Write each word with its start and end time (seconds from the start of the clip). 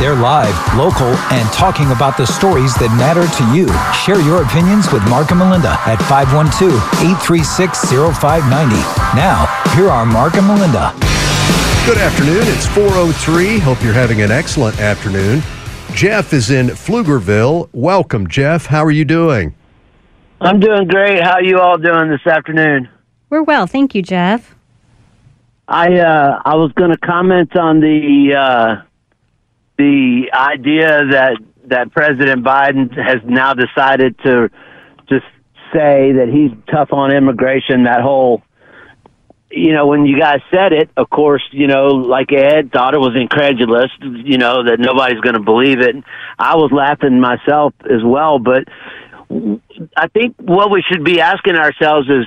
They're 0.00 0.16
live, 0.16 0.56
local, 0.78 1.12
and 1.28 1.46
talking 1.52 1.92
about 1.92 2.16
the 2.16 2.26
stories 2.26 2.74
that 2.76 2.88
matter 2.96 3.20
to 3.20 3.44
you. 3.52 3.68
Share 3.92 4.18
your 4.24 4.42
opinions 4.42 4.90
with 4.90 5.06
Mark 5.10 5.28
and 5.28 5.38
Melinda 5.38 5.76
at 5.84 6.00
512 6.08 6.72
836 7.04 7.92
0590. 8.16 8.80
Now, 9.12 9.44
here 9.76 9.90
are 9.90 10.06
Mark 10.06 10.36
and 10.40 10.46
Melinda. 10.46 10.96
Good 11.84 11.98
afternoon. 11.98 12.48
It's 12.48 12.66
403. 12.68 13.58
Hope 13.58 13.84
you're 13.84 13.92
having 13.92 14.22
an 14.22 14.30
excellent 14.30 14.80
afternoon. 14.80 15.42
Jeff 15.92 16.32
is 16.32 16.50
in 16.50 16.68
Pflugerville. 16.68 17.68
Welcome, 17.74 18.26
Jeff. 18.26 18.64
How 18.64 18.82
are 18.82 18.90
you 18.90 19.04
doing? 19.04 19.54
I'm 20.40 20.60
doing 20.60 20.88
great. 20.88 21.22
How 21.22 21.32
are 21.32 21.44
you 21.44 21.58
all 21.60 21.76
doing 21.76 22.08
this 22.08 22.26
afternoon? 22.26 22.88
We're 23.28 23.42
well, 23.42 23.66
thank 23.66 23.94
you, 23.94 24.00
Jeff. 24.00 24.54
I 25.68 25.98
uh, 25.98 26.40
I 26.42 26.54
was 26.54 26.72
going 26.72 26.90
to 26.90 26.96
comment 26.96 27.54
on 27.54 27.80
the 27.80 28.34
uh, 28.34 28.89
the 29.80 30.30
idea 30.34 31.06
that 31.10 31.36
that 31.68 31.92
President 31.92 32.44
Biden 32.44 32.92
has 32.96 33.22
now 33.24 33.54
decided 33.54 34.18
to 34.24 34.50
just 35.08 35.24
say 35.72 36.12
that 36.12 36.28
he's 36.28 36.52
tough 36.70 36.92
on 36.92 37.14
immigration. 37.14 37.84
That 37.84 38.02
whole, 38.02 38.42
you 39.50 39.72
know, 39.72 39.86
when 39.86 40.04
you 40.04 40.18
guys 40.18 40.40
said 40.52 40.72
it, 40.72 40.90
of 40.96 41.08
course, 41.08 41.42
you 41.52 41.66
know, 41.66 41.86
like 41.86 42.32
Ed 42.32 42.72
thought 42.72 42.94
it 42.94 42.98
was 42.98 43.16
incredulous, 43.16 43.90
you 44.00 44.36
know, 44.36 44.64
that 44.64 44.78
nobody's 44.78 45.20
going 45.20 45.36
to 45.36 45.42
believe 45.42 45.80
it. 45.80 45.96
I 46.38 46.56
was 46.56 46.70
laughing 46.72 47.20
myself 47.20 47.72
as 47.84 48.02
well, 48.04 48.38
but 48.38 48.64
I 49.96 50.08
think 50.08 50.34
what 50.38 50.70
we 50.70 50.82
should 50.90 51.04
be 51.04 51.20
asking 51.20 51.54
ourselves 51.54 52.08
is 52.08 52.26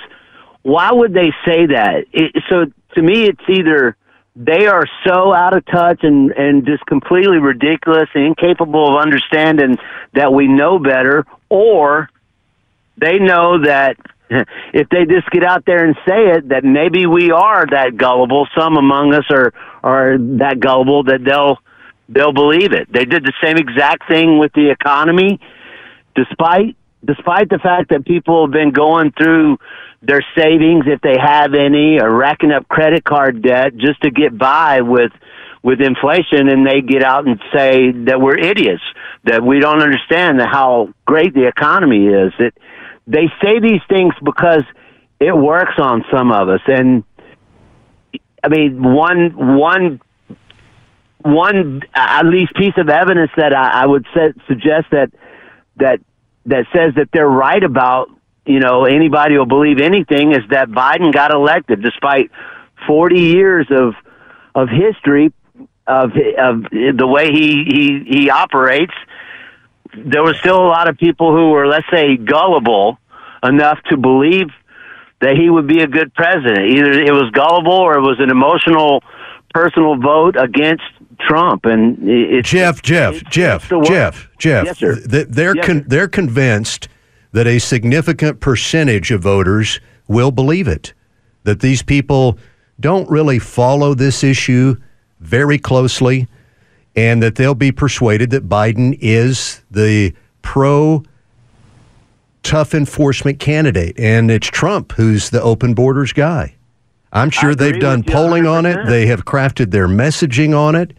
why 0.63 0.91
would 0.91 1.13
they 1.13 1.31
say 1.45 1.67
that? 1.67 2.05
It, 2.13 2.31
so 2.49 2.65
to 2.95 3.01
me, 3.01 3.25
it's 3.25 3.49
either 3.49 3.97
they 4.35 4.65
are 4.65 4.85
so 5.05 5.33
out 5.33 5.55
of 5.55 5.65
touch 5.65 5.99
and 6.03 6.31
and 6.31 6.65
just 6.65 6.85
completely 6.85 7.37
ridiculous 7.37 8.09
and 8.15 8.25
incapable 8.25 8.95
of 8.95 9.01
understanding 9.01 9.77
that 10.13 10.33
we 10.33 10.47
know 10.47 10.79
better, 10.79 11.25
or 11.49 12.09
they 12.97 13.19
know 13.19 13.63
that 13.63 13.97
if 14.73 14.89
they 14.89 15.05
just 15.05 15.29
get 15.29 15.43
out 15.43 15.65
there 15.65 15.85
and 15.85 15.95
say 16.07 16.31
it, 16.31 16.49
that 16.49 16.63
maybe 16.63 17.05
we 17.05 17.31
are 17.31 17.65
that 17.65 17.95
gullible. 17.95 18.47
Some 18.57 18.77
among 18.77 19.13
us 19.13 19.25
are 19.29 19.53
are 19.83 20.17
that 20.17 20.59
gullible 20.59 21.03
that 21.03 21.23
they'll 21.23 21.59
they'll 22.09 22.33
believe 22.33 22.73
it. 22.73 22.91
They 22.91 23.05
did 23.05 23.23
the 23.23 23.33
same 23.43 23.57
exact 23.57 24.07
thing 24.07 24.39
with 24.39 24.53
the 24.53 24.71
economy, 24.71 25.39
despite 26.15 26.75
despite 27.05 27.49
the 27.49 27.59
fact 27.59 27.89
that 27.89 28.05
people 28.05 28.45
have 28.45 28.53
been 28.53 28.71
going 28.71 29.11
through 29.11 29.57
their 30.01 30.23
savings 30.35 30.85
if 30.87 31.01
they 31.01 31.15
have 31.19 31.53
any 31.53 31.99
or 31.99 32.13
racking 32.15 32.51
up 32.51 32.67
credit 32.67 33.03
card 33.03 33.41
debt 33.41 33.75
just 33.77 34.01
to 34.01 34.11
get 34.11 34.37
by 34.37 34.81
with 34.81 35.11
with 35.63 35.79
inflation 35.79 36.49
and 36.49 36.67
they 36.67 36.81
get 36.81 37.03
out 37.03 37.25
and 37.25 37.39
say 37.55 37.91
that 37.91 38.19
we're 38.19 38.37
idiots 38.37 38.83
that 39.23 39.41
we 39.41 39.61
don't 39.61 39.81
understand 39.81 40.41
how 40.41 40.89
great 41.05 41.33
the 41.33 41.47
economy 41.47 42.07
is. 42.07 42.33
That 42.37 42.53
they 43.07 43.31
say 43.41 43.59
these 43.61 43.79
things 43.87 44.13
because 44.21 44.63
it 45.21 45.35
works 45.35 45.75
on 45.77 46.03
some 46.13 46.31
of 46.31 46.49
us. 46.49 46.61
And 46.67 47.03
i 48.43 48.49
mean 48.49 48.83
one 48.83 49.57
one 49.57 50.01
one 51.19 51.81
at 51.95 52.25
least 52.25 52.53
piece 52.55 52.73
of 52.77 52.89
evidence 52.89 53.31
that 53.37 53.55
I, 53.55 53.83
I 53.83 53.85
would 53.85 54.05
suggest 54.47 54.87
that 54.91 55.11
that 55.77 56.01
that 56.45 56.65
says 56.73 56.93
that 56.95 57.09
they're 57.13 57.27
right 57.27 57.63
about 57.63 58.09
you 58.45 58.59
know 58.59 58.85
anybody 58.85 59.37
will 59.37 59.45
believe 59.45 59.79
anything 59.79 60.31
is 60.31 60.41
that 60.49 60.69
Biden 60.69 61.13
got 61.13 61.31
elected 61.31 61.81
despite 61.81 62.31
40 62.87 63.19
years 63.19 63.67
of 63.71 63.93
of 64.55 64.69
history 64.69 65.33
of 65.87 66.11
of 66.37 66.63
the 66.71 67.07
way 67.07 67.31
he 67.31 67.63
he 67.65 68.19
he 68.19 68.29
operates. 68.29 68.93
There 69.95 70.23
was 70.23 70.37
still 70.39 70.57
a 70.57 70.67
lot 70.67 70.89
of 70.89 70.97
people 70.97 71.35
who 71.35 71.51
were 71.51 71.67
let's 71.67 71.87
say 71.91 72.17
gullible 72.17 72.97
enough 73.43 73.79
to 73.89 73.97
believe 73.97 74.47
that 75.21 75.37
he 75.37 75.49
would 75.49 75.67
be 75.67 75.81
a 75.81 75.87
good 75.87 76.13
president. 76.13 76.69
Either 76.69 76.91
it 76.91 77.13
was 77.13 77.31
gullible 77.31 77.79
or 77.79 77.97
it 77.97 78.01
was 78.01 78.19
an 78.19 78.29
emotional 78.29 79.03
personal 79.53 79.95
vote 79.97 80.35
against 80.35 80.83
Trump 81.19 81.65
and 81.65 81.97
it's 82.07 82.49
Jeff 82.49 82.81
Jeff 82.81 83.15
it's, 83.15 83.29
Jeff 83.29 83.71
it's 83.71 83.87
Jeff 83.89 84.29
Jeff 84.37 84.65
Yes, 84.65 84.77
sir. 84.79 84.95
th- 84.99 85.27
they're 85.29 85.55
Yes, 85.55 85.65
con- 85.65 85.81
sir. 85.81 85.85
they're 85.87 86.07
convinced 86.07 86.87
that 87.31 87.47
a 87.47 87.59
significant 87.59 88.39
percentage 88.39 89.11
of 89.11 89.21
voters 89.21 89.79
will 90.07 90.31
believe 90.31 90.67
it 90.67 90.93
that 91.43 91.59
these 91.61 91.81
people 91.83 92.37
don't 92.79 93.09
really 93.09 93.39
follow 93.39 93.93
this 93.93 94.23
issue 94.23 94.75
very 95.19 95.57
closely 95.57 96.27
and 96.95 97.21
that 97.23 97.35
they'll 97.35 97.55
be 97.55 97.71
persuaded 97.71 98.29
that 98.29 98.47
Biden 98.47 98.97
is 99.01 99.61
the 99.71 100.13
pro 100.41 101.03
tough 102.43 102.73
enforcement 102.73 103.39
candidate 103.39 103.97
and 103.97 104.29
it's 104.29 104.47
Trump 104.47 104.91
who's 104.93 105.29
the 105.29 105.41
open 105.41 105.73
borders 105.73 106.11
guy. 106.13 106.55
I'm 107.15 107.29
sure 107.29 107.53
they've 107.53 107.79
done 107.79 108.01
polling 108.03 108.47
on 108.47 108.65
it. 108.65 108.87
They 108.87 109.05
have 109.05 109.23
crafted 109.23 109.69
their 109.71 109.87
messaging 109.87 110.57
on 110.57 110.73
it. 110.75 110.97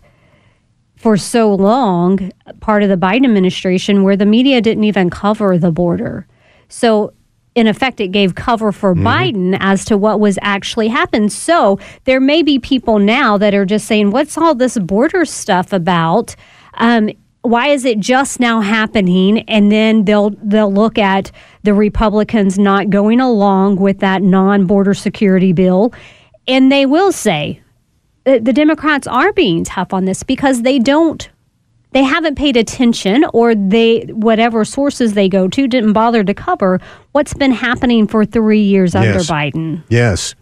for 0.95 1.17
so 1.17 1.53
long 1.53 2.31
part 2.61 2.81
of 2.81 2.89
the 2.89 2.97
Biden 2.97 3.25
administration 3.25 4.03
where 4.03 4.15
the 4.15 4.25
media 4.25 4.61
didn't 4.61 4.85
even 4.85 5.09
cover 5.09 5.57
the 5.57 5.71
border. 5.71 6.25
So 6.69 7.13
in 7.55 7.67
effect, 7.67 7.99
it 7.99 8.09
gave 8.09 8.35
cover 8.35 8.71
for 8.71 8.93
mm-hmm. 8.93 9.07
Biden 9.07 9.57
as 9.59 9.85
to 9.85 9.97
what 9.97 10.19
was 10.19 10.37
actually 10.41 10.89
happened. 10.89 11.31
So 11.31 11.79
there 12.03 12.19
may 12.19 12.43
be 12.43 12.59
people 12.59 12.99
now 12.99 13.37
that 13.37 13.53
are 13.53 13.65
just 13.65 13.87
saying, 13.87 14.11
"What's 14.11 14.37
all 14.37 14.55
this 14.55 14.77
border 14.77 15.25
stuff 15.25 15.71
about?" 15.71 16.35
Um, 16.75 17.09
why 17.45 17.67
is 17.67 17.85
it 17.85 17.99
just 17.99 18.39
now 18.39 18.61
happening? 18.61 19.39
And 19.49 19.71
then 19.71 20.05
they'll 20.05 20.31
they'll 20.41 20.73
look 20.73 20.97
at 20.97 21.31
the 21.63 21.73
Republicans 21.73 22.57
not 22.59 22.89
going 22.89 23.19
along 23.19 23.77
with 23.77 23.99
that 23.99 24.21
non-border 24.21 24.93
security 24.93 25.53
bill, 25.53 25.93
and 26.47 26.71
they 26.71 26.85
will 26.85 27.11
say, 27.11 27.61
the 28.25 28.53
Democrats 28.53 29.07
are 29.07 29.31
being 29.33 29.63
tough 29.63 29.93
on 29.93 30.05
this 30.05 30.23
because 30.23 30.63
they 30.63 30.79
don't 30.79 31.29
they 31.91 32.03
haven't 32.03 32.35
paid 32.35 32.57
attention 32.57 33.23
or 33.33 33.55
they 33.55 34.01
whatever 34.11 34.65
sources 34.65 35.13
they 35.13 35.29
go 35.29 35.47
to 35.47 35.67
didn't 35.67 35.93
bother 35.93 36.23
to 36.23 36.33
cover 36.33 36.81
what's 37.13 37.33
been 37.33 37.51
happening 37.51 38.07
for 38.07 38.25
3 38.25 38.59
years 38.59 38.93
yes. 38.93 39.05
under 39.05 39.19
Biden. 39.19 39.83
Yes. 39.89 40.35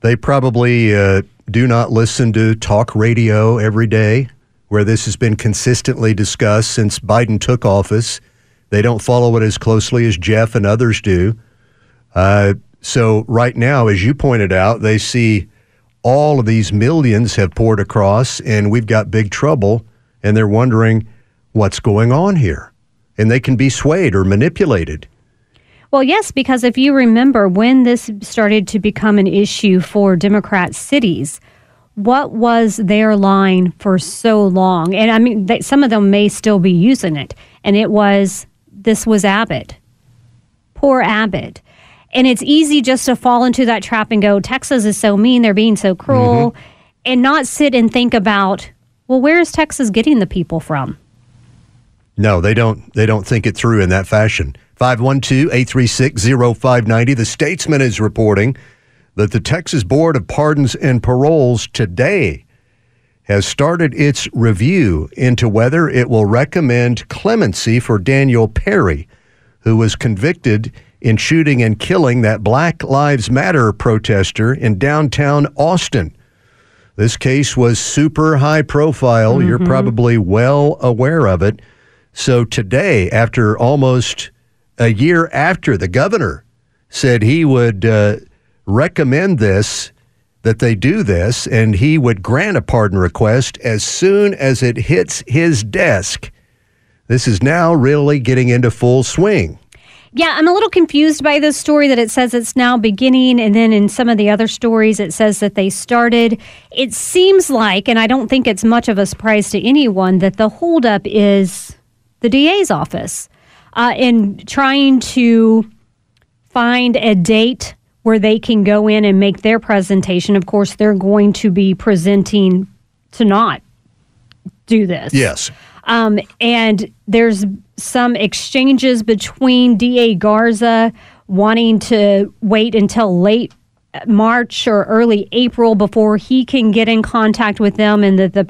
They 0.00 0.16
probably 0.16 0.94
uh, 0.94 1.22
do 1.50 1.66
not 1.66 1.90
listen 1.90 2.32
to 2.34 2.54
talk 2.56 2.94
radio 2.94 3.58
every 3.58 3.86
day 3.86 4.28
where 4.68 4.84
this 4.84 5.04
has 5.04 5.16
been 5.16 5.36
consistently 5.36 6.14
discussed 6.14 6.72
since 6.72 6.98
Biden 6.98 7.40
took 7.40 7.64
office. 7.64 8.20
They 8.70 8.82
don't 8.82 9.02
follow 9.02 9.36
it 9.36 9.42
as 9.42 9.58
closely 9.58 10.06
as 10.06 10.16
Jeff 10.16 10.54
and 10.54 10.66
others 10.66 11.00
do. 11.00 11.38
Uh, 12.14 12.54
so 12.80 13.24
right 13.28 13.56
now, 13.56 13.88
as 13.88 14.04
you 14.04 14.14
pointed 14.14 14.52
out, 14.52 14.80
they 14.80 14.98
see 14.98 15.48
all 16.02 16.38
of 16.38 16.46
these 16.46 16.72
millions 16.72 17.34
have 17.36 17.54
poured 17.54 17.80
across, 17.80 18.40
and 18.40 18.70
we've 18.70 18.86
got 18.86 19.10
big 19.10 19.30
trouble, 19.30 19.84
and 20.22 20.36
they're 20.36 20.46
wondering 20.46 21.08
what's 21.52 21.80
going 21.80 22.12
on 22.12 22.36
here. 22.36 22.72
And 23.16 23.30
they 23.30 23.40
can 23.40 23.56
be 23.56 23.70
swayed 23.70 24.14
or 24.14 24.24
manipulated. 24.24 25.08
Well, 25.90 26.02
yes, 26.02 26.32
because 26.32 26.64
if 26.64 26.76
you 26.76 26.92
remember 26.92 27.48
when 27.48 27.84
this 27.84 28.10
started 28.20 28.66
to 28.68 28.80
become 28.80 29.16
an 29.18 29.28
issue 29.28 29.78
for 29.78 30.16
Democrat 30.16 30.74
cities, 30.74 31.40
what 31.94 32.32
was 32.32 32.76
their 32.76 33.16
line 33.16 33.72
for 33.78 33.98
so 33.98 34.46
long? 34.46 34.94
And 34.94 35.10
I 35.10 35.18
mean, 35.18 35.46
they, 35.46 35.60
some 35.60 35.82
of 35.84 35.90
them 35.90 36.10
may 36.10 36.28
still 36.28 36.58
be 36.58 36.72
using 36.72 37.16
it. 37.16 37.34
And 37.62 37.76
it 37.76 37.90
was 37.90 38.46
this 38.72 39.06
was 39.06 39.24
Abbott. 39.24 39.76
Poor 40.74 41.00
Abbott. 41.00 41.62
And 42.12 42.26
it's 42.26 42.42
easy 42.42 42.82
just 42.82 43.06
to 43.06 43.16
fall 43.16 43.44
into 43.44 43.64
that 43.66 43.82
trap 43.82 44.12
and 44.12 44.22
go, 44.22 44.38
Texas 44.38 44.84
is 44.84 44.96
so 44.96 45.16
mean, 45.16 45.42
they're 45.42 45.54
being 45.54 45.76
so 45.76 45.96
cruel, 45.96 46.52
mm-hmm. 46.52 46.60
and 47.04 47.22
not 47.22 47.46
sit 47.46 47.74
and 47.74 47.92
think 47.92 48.14
about, 48.14 48.70
well, 49.08 49.20
where 49.20 49.40
is 49.40 49.50
Texas 49.50 49.90
getting 49.90 50.20
the 50.20 50.26
people 50.26 50.60
from? 50.60 50.96
No, 52.16 52.40
they 52.40 52.54
don't 52.54 52.94
they 52.94 53.06
don't 53.06 53.26
think 53.26 53.44
it 53.46 53.56
through 53.56 53.82
in 53.82 53.88
that 53.88 54.06
fashion. 54.06 54.54
512-836-0590. 54.80 57.16
The 57.16 57.24
Statesman 57.24 57.80
is 57.80 58.00
reporting 58.00 58.56
that 59.16 59.30
the 59.30 59.40
Texas 59.40 59.84
Board 59.84 60.16
of 60.16 60.26
Pardons 60.26 60.74
and 60.74 61.02
Paroles 61.02 61.68
today 61.68 62.44
has 63.22 63.46
started 63.46 63.94
its 63.94 64.28
review 64.32 65.08
into 65.16 65.48
whether 65.48 65.88
it 65.88 66.10
will 66.10 66.26
recommend 66.26 67.08
clemency 67.08 67.80
for 67.80 67.98
Daniel 67.98 68.48
Perry, 68.48 69.08
who 69.60 69.76
was 69.76 69.96
convicted 69.96 70.72
in 71.00 71.16
shooting 71.16 71.62
and 71.62 71.78
killing 71.78 72.22
that 72.22 72.42
Black 72.42 72.82
Lives 72.82 73.30
Matter 73.30 73.72
protester 73.72 74.52
in 74.52 74.78
downtown 74.78 75.46
Austin. 75.56 76.14
This 76.96 77.16
case 77.16 77.56
was 77.56 77.78
super 77.78 78.36
high 78.36 78.62
profile. 78.62 79.36
Mm-hmm. 79.36 79.48
You're 79.48 79.58
probably 79.58 80.18
well 80.18 80.76
aware 80.80 81.26
of 81.26 81.42
it. 81.42 81.60
So 82.12 82.44
today, 82.44 83.10
after 83.10 83.58
almost 83.58 84.30
a 84.78 84.92
year 84.92 85.28
after 85.32 85.76
the 85.76 85.88
governor 85.88 86.44
said 86.88 87.22
he 87.22 87.44
would 87.44 87.84
uh, 87.84 88.16
recommend 88.66 89.38
this, 89.38 89.92
that 90.42 90.58
they 90.58 90.74
do 90.74 91.02
this, 91.02 91.46
and 91.46 91.74
he 91.74 91.98
would 91.98 92.22
grant 92.22 92.56
a 92.56 92.62
pardon 92.62 92.98
request 92.98 93.58
as 93.58 93.82
soon 93.82 94.34
as 94.34 94.62
it 94.62 94.76
hits 94.76 95.24
his 95.26 95.64
desk. 95.64 96.30
This 97.06 97.26
is 97.26 97.42
now 97.42 97.74
really 97.74 98.18
getting 98.20 98.48
into 98.48 98.70
full 98.70 99.02
swing. 99.02 99.58
Yeah, 100.16 100.34
I'm 100.36 100.46
a 100.46 100.52
little 100.52 100.70
confused 100.70 101.24
by 101.24 101.40
this 101.40 101.56
story 101.56 101.88
that 101.88 101.98
it 101.98 102.08
says 102.10 102.34
it's 102.34 102.54
now 102.54 102.78
beginning, 102.78 103.40
and 103.40 103.54
then 103.54 103.72
in 103.72 103.88
some 103.88 104.08
of 104.08 104.16
the 104.16 104.30
other 104.30 104.46
stories 104.46 105.00
it 105.00 105.12
says 105.12 105.40
that 105.40 105.56
they 105.56 105.68
started. 105.68 106.40
It 106.70 106.94
seems 106.94 107.50
like, 107.50 107.88
and 107.88 107.98
I 107.98 108.06
don't 108.06 108.28
think 108.28 108.46
it's 108.46 108.62
much 108.62 108.88
of 108.88 108.96
a 108.96 109.06
surprise 109.06 109.50
to 109.50 109.66
anyone, 109.66 110.18
that 110.18 110.36
the 110.36 110.48
holdup 110.48 111.02
is 111.04 111.74
the 112.20 112.28
DA's 112.28 112.70
office 112.70 113.28
uh, 113.72 113.92
in 113.96 114.38
trying 114.46 115.00
to 115.00 115.68
find 116.48 116.96
a 116.96 117.16
date 117.16 117.74
where 118.04 118.18
they 118.18 118.38
can 118.38 118.62
go 118.62 118.86
in 118.86 119.04
and 119.04 119.18
make 119.18 119.40
their 119.40 119.58
presentation. 119.58 120.36
Of 120.36 120.46
course, 120.46 120.76
they're 120.76 120.94
going 120.94 121.32
to 121.34 121.50
be 121.50 121.74
presenting 121.74 122.68
to 123.12 123.24
not 123.24 123.62
do 124.66 124.86
this. 124.86 125.12
Yes. 125.12 125.50
Um, 125.84 126.20
and 126.40 126.92
there's 127.08 127.44
some 127.76 128.14
exchanges 128.14 129.02
between 129.02 129.76
DA 129.76 130.14
Garza 130.14 130.92
wanting 131.26 131.78
to 131.80 132.32
wait 132.42 132.74
until 132.74 133.20
late 133.20 133.54
March 134.06 134.66
or 134.66 134.84
early 134.84 135.28
April 135.32 135.74
before 135.74 136.16
he 136.18 136.44
can 136.44 136.72
get 136.72 136.88
in 136.88 137.02
contact 137.02 137.58
with 137.58 137.76
them, 137.76 138.04
and 138.04 138.18
that 138.18 138.34
the 138.34 138.44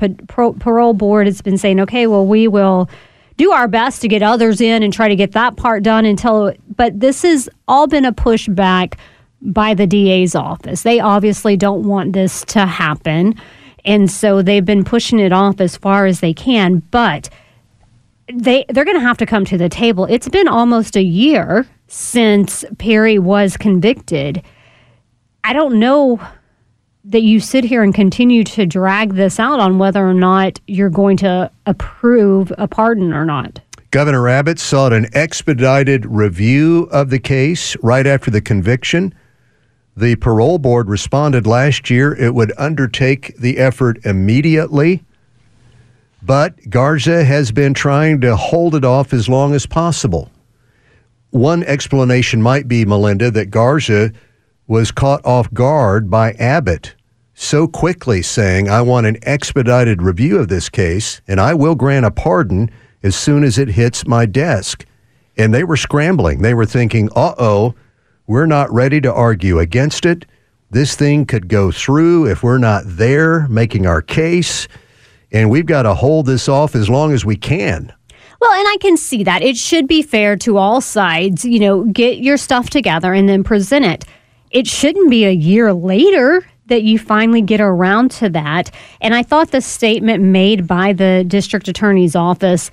parole 0.59 0.95
board 0.95 1.27
has 1.27 1.43
been 1.43 1.59
saying, 1.59 1.79
okay, 1.81 2.07
well, 2.07 2.27
we 2.27 2.49
will 2.49 2.89
do 3.37 3.53
our 3.53 3.69
best 3.69 4.01
to 4.03 4.09
get 4.09 4.23
others 4.23 4.61
in 4.61 4.83
and 4.83 4.93
try 4.93 5.09
to 5.09 5.17
get 5.17 5.33
that 5.33 5.57
part 5.57 5.83
done 5.83 6.07
until. 6.07 6.53
But 6.77 6.99
this 6.99 7.23
has 7.23 7.49
all 7.69 7.87
been 7.87 8.05
a 8.05 8.13
pushback 8.13 8.95
by 9.45 9.75
the 9.75 9.87
DA's 9.87 10.35
office. 10.35 10.83
They 10.83 11.01
obviously 11.01 11.57
don't 11.57 11.87
want 11.87 12.13
this 12.13 12.45
to 12.47 12.67
happen. 12.67 13.35
And 13.85 14.11
so 14.11 14.43
they've 14.43 14.65
been 14.65 14.85
pushing 14.85 15.21
it 15.21 15.33
off 15.33 15.61
as 15.61 15.77
far 15.77 16.07
as 16.07 16.21
they 16.21 16.33
can. 16.33 16.79
But 16.91 17.29
they 18.33 18.65
they're 18.71 18.87
going 18.87 18.97
to 18.97 19.07
have 19.07 19.19
to 19.19 19.27
come 19.27 19.45
to 19.47 19.59
the 19.59 19.69
table. 19.69 20.07
It's 20.07 20.29
been 20.29 20.49
almost 20.49 20.97
a 20.97 21.03
year 21.03 21.67
since 21.89 22.65
Perry 22.79 23.19
was 23.19 23.57
convicted. 23.57 24.43
I 25.45 25.53
don't 25.53 25.79
know 25.79 26.27
that 27.05 27.23
you 27.23 27.39
sit 27.39 27.65
here 27.65 27.83
and 27.83 27.95
continue 27.95 28.45
to 28.45 28.65
drag 28.65 29.13
this 29.15 29.39
out 29.39 29.61
on 29.61 29.79
whether 29.79 30.09
or 30.09 30.15
not 30.15 30.59
you're 30.67 30.89
going 30.89 31.19
to 31.19 31.51
approve 31.67 32.51
a 32.57 32.67
pardon 32.67 33.13
or 33.13 33.27
not. 33.27 33.61
Governor 33.91 34.27
Abbott 34.27 34.59
sought 34.59 34.95
an 34.95 35.07
expedited 35.13 36.07
review 36.07 36.89
of 36.91 37.11
the 37.11 37.19
case 37.19 37.77
right 37.83 38.07
after 38.07 38.31
the 38.31 38.41
conviction. 38.41 39.15
The 39.97 40.17
parole 40.17 40.59
board 40.59 40.89
responded 40.89 41.47
last 41.47 41.89
year 41.89 42.15
it 42.15 42.35
would 42.35 42.53
undertake 42.59 43.37
the 43.39 43.59
effort 43.59 44.05
immediately. 44.05 45.05
But 46.23 46.71
Garza 46.71 47.25
has 47.25 47.53
been 47.53 47.75
trying 47.75 48.21
to 48.23 48.35
hold 48.35 48.75
it 48.75 48.85
off 48.85 49.13
as 49.13 49.29
long 49.29 49.55
as 49.55 49.67
possible. 49.67 50.31
One 51.31 51.63
explanation 51.65 52.41
might 52.43 52.67
be, 52.67 52.85
Melinda, 52.85 53.31
that 53.31 53.51
Garza 53.51 54.13
was 54.67 54.91
caught 54.91 55.25
off 55.25 55.53
guard 55.53 56.11
by 56.11 56.33
Abbott 56.33 56.95
so 57.35 57.67
quickly 57.67 58.23
saying, 58.23 58.69
I 58.69 58.81
want 58.83 59.07
an 59.07 59.19
expedited 59.23 60.01
review 60.01 60.39
of 60.39 60.49
this 60.49 60.69
case, 60.69 61.21
and 61.27 61.41
I 61.41 61.55
will 61.55 61.75
grant 61.75 62.07
a 62.07 62.11
pardon 62.11 62.71
as 63.03 63.17
soon 63.17 63.45
as 63.45 63.59
it 63.59 63.69
hits 63.69 64.07
my 64.07 64.25
desk. 64.25 64.87
And 65.37 65.53
they 65.53 65.65
were 65.65 65.77
scrambling. 65.77 66.43
They 66.43 66.55
were 66.55 66.67
thinking, 66.67 67.11
uh 67.15 67.35
oh, 67.39 67.75
we're 68.26 68.47
not 68.47 68.73
ready 68.73 69.00
to 69.00 69.12
argue 69.12 69.59
against 69.59 70.07
it. 70.07 70.26
This 70.71 70.97
thing 70.97 71.26
could 71.26 71.49
go 71.49 71.71
through 71.71 72.26
if 72.26 72.43
we're 72.43 72.59
not 72.59 72.83
there 72.87 73.47
making 73.49 73.87
our 73.87 74.02
case. 74.02 74.66
And 75.31 75.50
we've 75.50 75.66
got 75.66 75.83
to 75.83 75.95
hold 75.95 76.26
this 76.26 76.49
off 76.49 76.75
as 76.75 76.88
long 76.88 77.12
as 77.12 77.25
we 77.25 77.37
can. 77.37 77.93
Well, 78.40 78.52
and 78.52 78.69
I 78.69 78.76
can 78.81 78.97
see 78.97 79.25
that. 79.25 79.43
It 79.43 79.57
should 79.57 79.87
be 79.87 80.02
fair 80.02 80.37
to 80.38 80.57
all 80.57 80.81
sides. 80.81 81.45
You 81.45 81.61
know, 81.61 81.85
get 81.85 82.19
your 82.19 82.37
stuff 82.37 82.71
together 82.71 83.12
and 83.12 83.28
then 83.28 83.45
present 83.45 83.85
it. 83.85 84.04
It 84.50 84.66
shouldn't 84.66 85.11
be 85.11 85.25
a 85.25 85.31
year 85.31 85.73
later 85.73 86.47
that 86.66 86.83
you 86.83 86.99
finally 86.99 87.43
get 87.43 87.61
around 87.61 88.11
to 88.12 88.28
that. 88.31 88.71
And 89.00 89.14
I 89.14 89.23
thought 89.23 89.50
the 89.50 89.61
statement 89.61 90.23
made 90.23 90.66
by 90.66 90.93
the 90.93 91.25
district 91.26 91.69
attorney's 91.69 92.16
office 92.16 92.71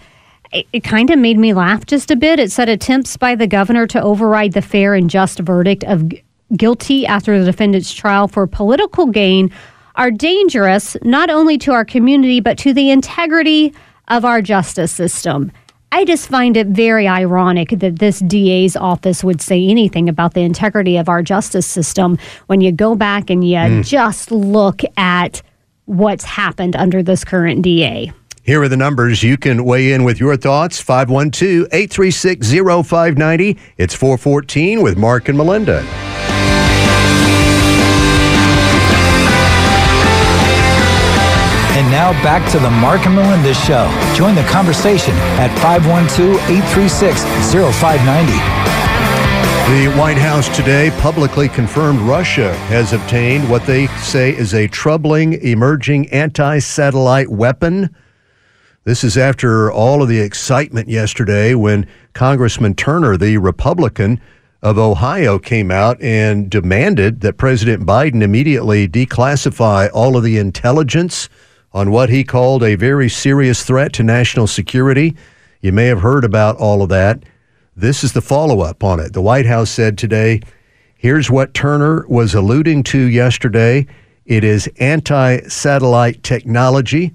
it, 0.52 0.68
it 0.74 0.84
kind 0.84 1.10
of 1.10 1.20
made 1.20 1.38
me 1.38 1.54
laugh 1.54 1.86
just 1.86 2.12
a 2.12 2.16
bit. 2.16 2.40
It 2.40 2.52
said 2.52 2.70
attempts 2.70 3.18
by 3.18 3.36
the 3.36 3.48
governor 3.48 3.88
to 3.88 4.02
override 4.02 4.54
the 4.54 4.62
fair 4.62 4.96
and 4.96 5.10
just 5.10 5.40
verdict 5.40 5.84
of 5.86 6.10
g- 6.10 6.24
guilty 6.56 7.06
after 7.06 7.40
the 7.40 7.46
defendant's 7.46 7.94
trial 7.94 8.28
for 8.28 8.46
political 8.48 9.06
gain 9.06 9.52
are 9.96 10.12
dangerous 10.12 10.98
not 11.04 11.30
only 11.30 11.58
to 11.58 11.72
our 11.72 11.86
community 11.86 12.40
but 12.40 12.58
to 12.58 12.74
the 12.74 12.90
integrity 12.90 13.74
of 14.08 14.26
our 14.26 14.42
justice 14.42 14.92
system. 14.92 15.52
I 15.94 16.06
just 16.06 16.30
find 16.30 16.56
it 16.56 16.68
very 16.68 17.08
ironic 17.08 17.70
that 17.70 18.00
this 18.00 18.20
DA's 18.20 18.78
office 18.78 19.26
would 19.26 19.42
say 19.42 19.66
anything 19.68 20.08
about 20.08 20.34
the 20.34 20.42
integrity 20.42 20.96
of 20.96 21.10
our 21.10 21.22
justice 21.22 21.68
system 21.68 22.18
when 22.48 22.62
you 22.62 22.72
go 22.72 22.96
back 22.96 23.30
and 23.30 23.46
you 23.46 23.58
mm. 23.58 23.86
just 23.86 24.32
look 24.32 24.82
at 24.96 25.42
what's 25.86 26.24
happened 26.24 26.78
under 26.78 27.04
this 27.04 27.26
current 27.26 27.62
DA. 27.62 28.14
Here 28.52 28.62
are 28.62 28.68
the 28.68 28.76
numbers. 28.76 29.24
You 29.24 29.38
can 29.38 29.64
weigh 29.64 29.94
in 29.94 30.04
with 30.04 30.20
your 30.20 30.36
thoughts 30.36 30.82
512 30.82 31.68
836 31.72 32.50
0590. 32.52 33.58
It's 33.78 33.94
414 33.96 34.82
with 34.82 34.98
Mark 34.98 35.30
and 35.30 35.38
Melinda. 35.38 35.80
And 41.78 41.90
now 41.90 42.12
back 42.24 42.44
to 42.52 42.60
the 42.60 42.70
Mark 42.70 43.06
and 43.06 43.16
Melinda 43.16 43.54
Show. 43.54 43.90
Join 44.18 44.36
the 44.36 44.44
conversation 44.50 45.14
at 45.40 45.58
512 45.62 46.36
836 46.50 47.24
0590. 47.80 48.34
The 49.72 49.98
White 49.98 50.18
House 50.18 50.54
today 50.54 50.92
publicly 51.00 51.48
confirmed 51.48 52.00
Russia 52.02 52.54
has 52.66 52.92
obtained 52.92 53.50
what 53.50 53.66
they 53.66 53.88
say 54.00 54.36
is 54.36 54.54
a 54.54 54.68
troubling 54.68 55.36
emerging 55.36 56.10
anti 56.10 56.60
satellite 56.60 57.30
weapon. 57.30 57.96
This 58.84 59.04
is 59.04 59.16
after 59.16 59.72
all 59.72 60.02
of 60.02 60.10
the 60.10 60.22
excitement 60.22 60.90
yesterday 60.90 61.54
when 61.54 61.86
Congressman 62.14 62.74
Turner, 62.74 63.16
the 63.16 63.38
Republican 63.38 64.20
of 64.64 64.80
Ohio, 64.80 65.38
came 65.38 65.70
out 65.70 66.02
and 66.02 66.50
demanded 66.50 67.22
that 67.22 67.38
President 67.38 67.86
Biden 67.86 68.24
immediately 68.24 68.88
declassify 68.88 69.88
all 69.94 70.18
of 70.18 70.24
the 70.24 70.40
intelligence 70.40 71.30
on 71.74 71.92
what 71.92 72.10
he 72.10 72.24
called 72.24 72.64
a 72.64 72.74
very 72.74 73.08
serious 73.08 73.64
threat 73.64 73.94
to 73.94 74.04
national 74.04 74.48
security. 74.48 75.16
You 75.62 75.74
may 75.74 75.86
have 75.86 76.02
heard 76.02 76.24
about 76.24 76.58
all 76.58 76.82
of 76.82 76.90
that. 76.90 77.22
This 77.76 78.04
is 78.04 78.14
the 78.14 78.22
follow 78.22 78.62
up 78.62 78.84
on 78.84 79.00
it. 79.00 79.14
The 79.14 79.22
White 79.22 79.46
House 79.46 79.70
said 79.70 79.96
today 79.96 80.42
here's 80.96 81.30
what 81.30 81.54
Turner 81.54 82.08
was 82.08 82.34
alluding 82.34 82.82
to 82.86 82.98
yesterday 82.98 83.86
it 84.26 84.44
is 84.44 84.68
anti 84.80 85.42
satellite 85.48 86.24
technology. 86.24 87.14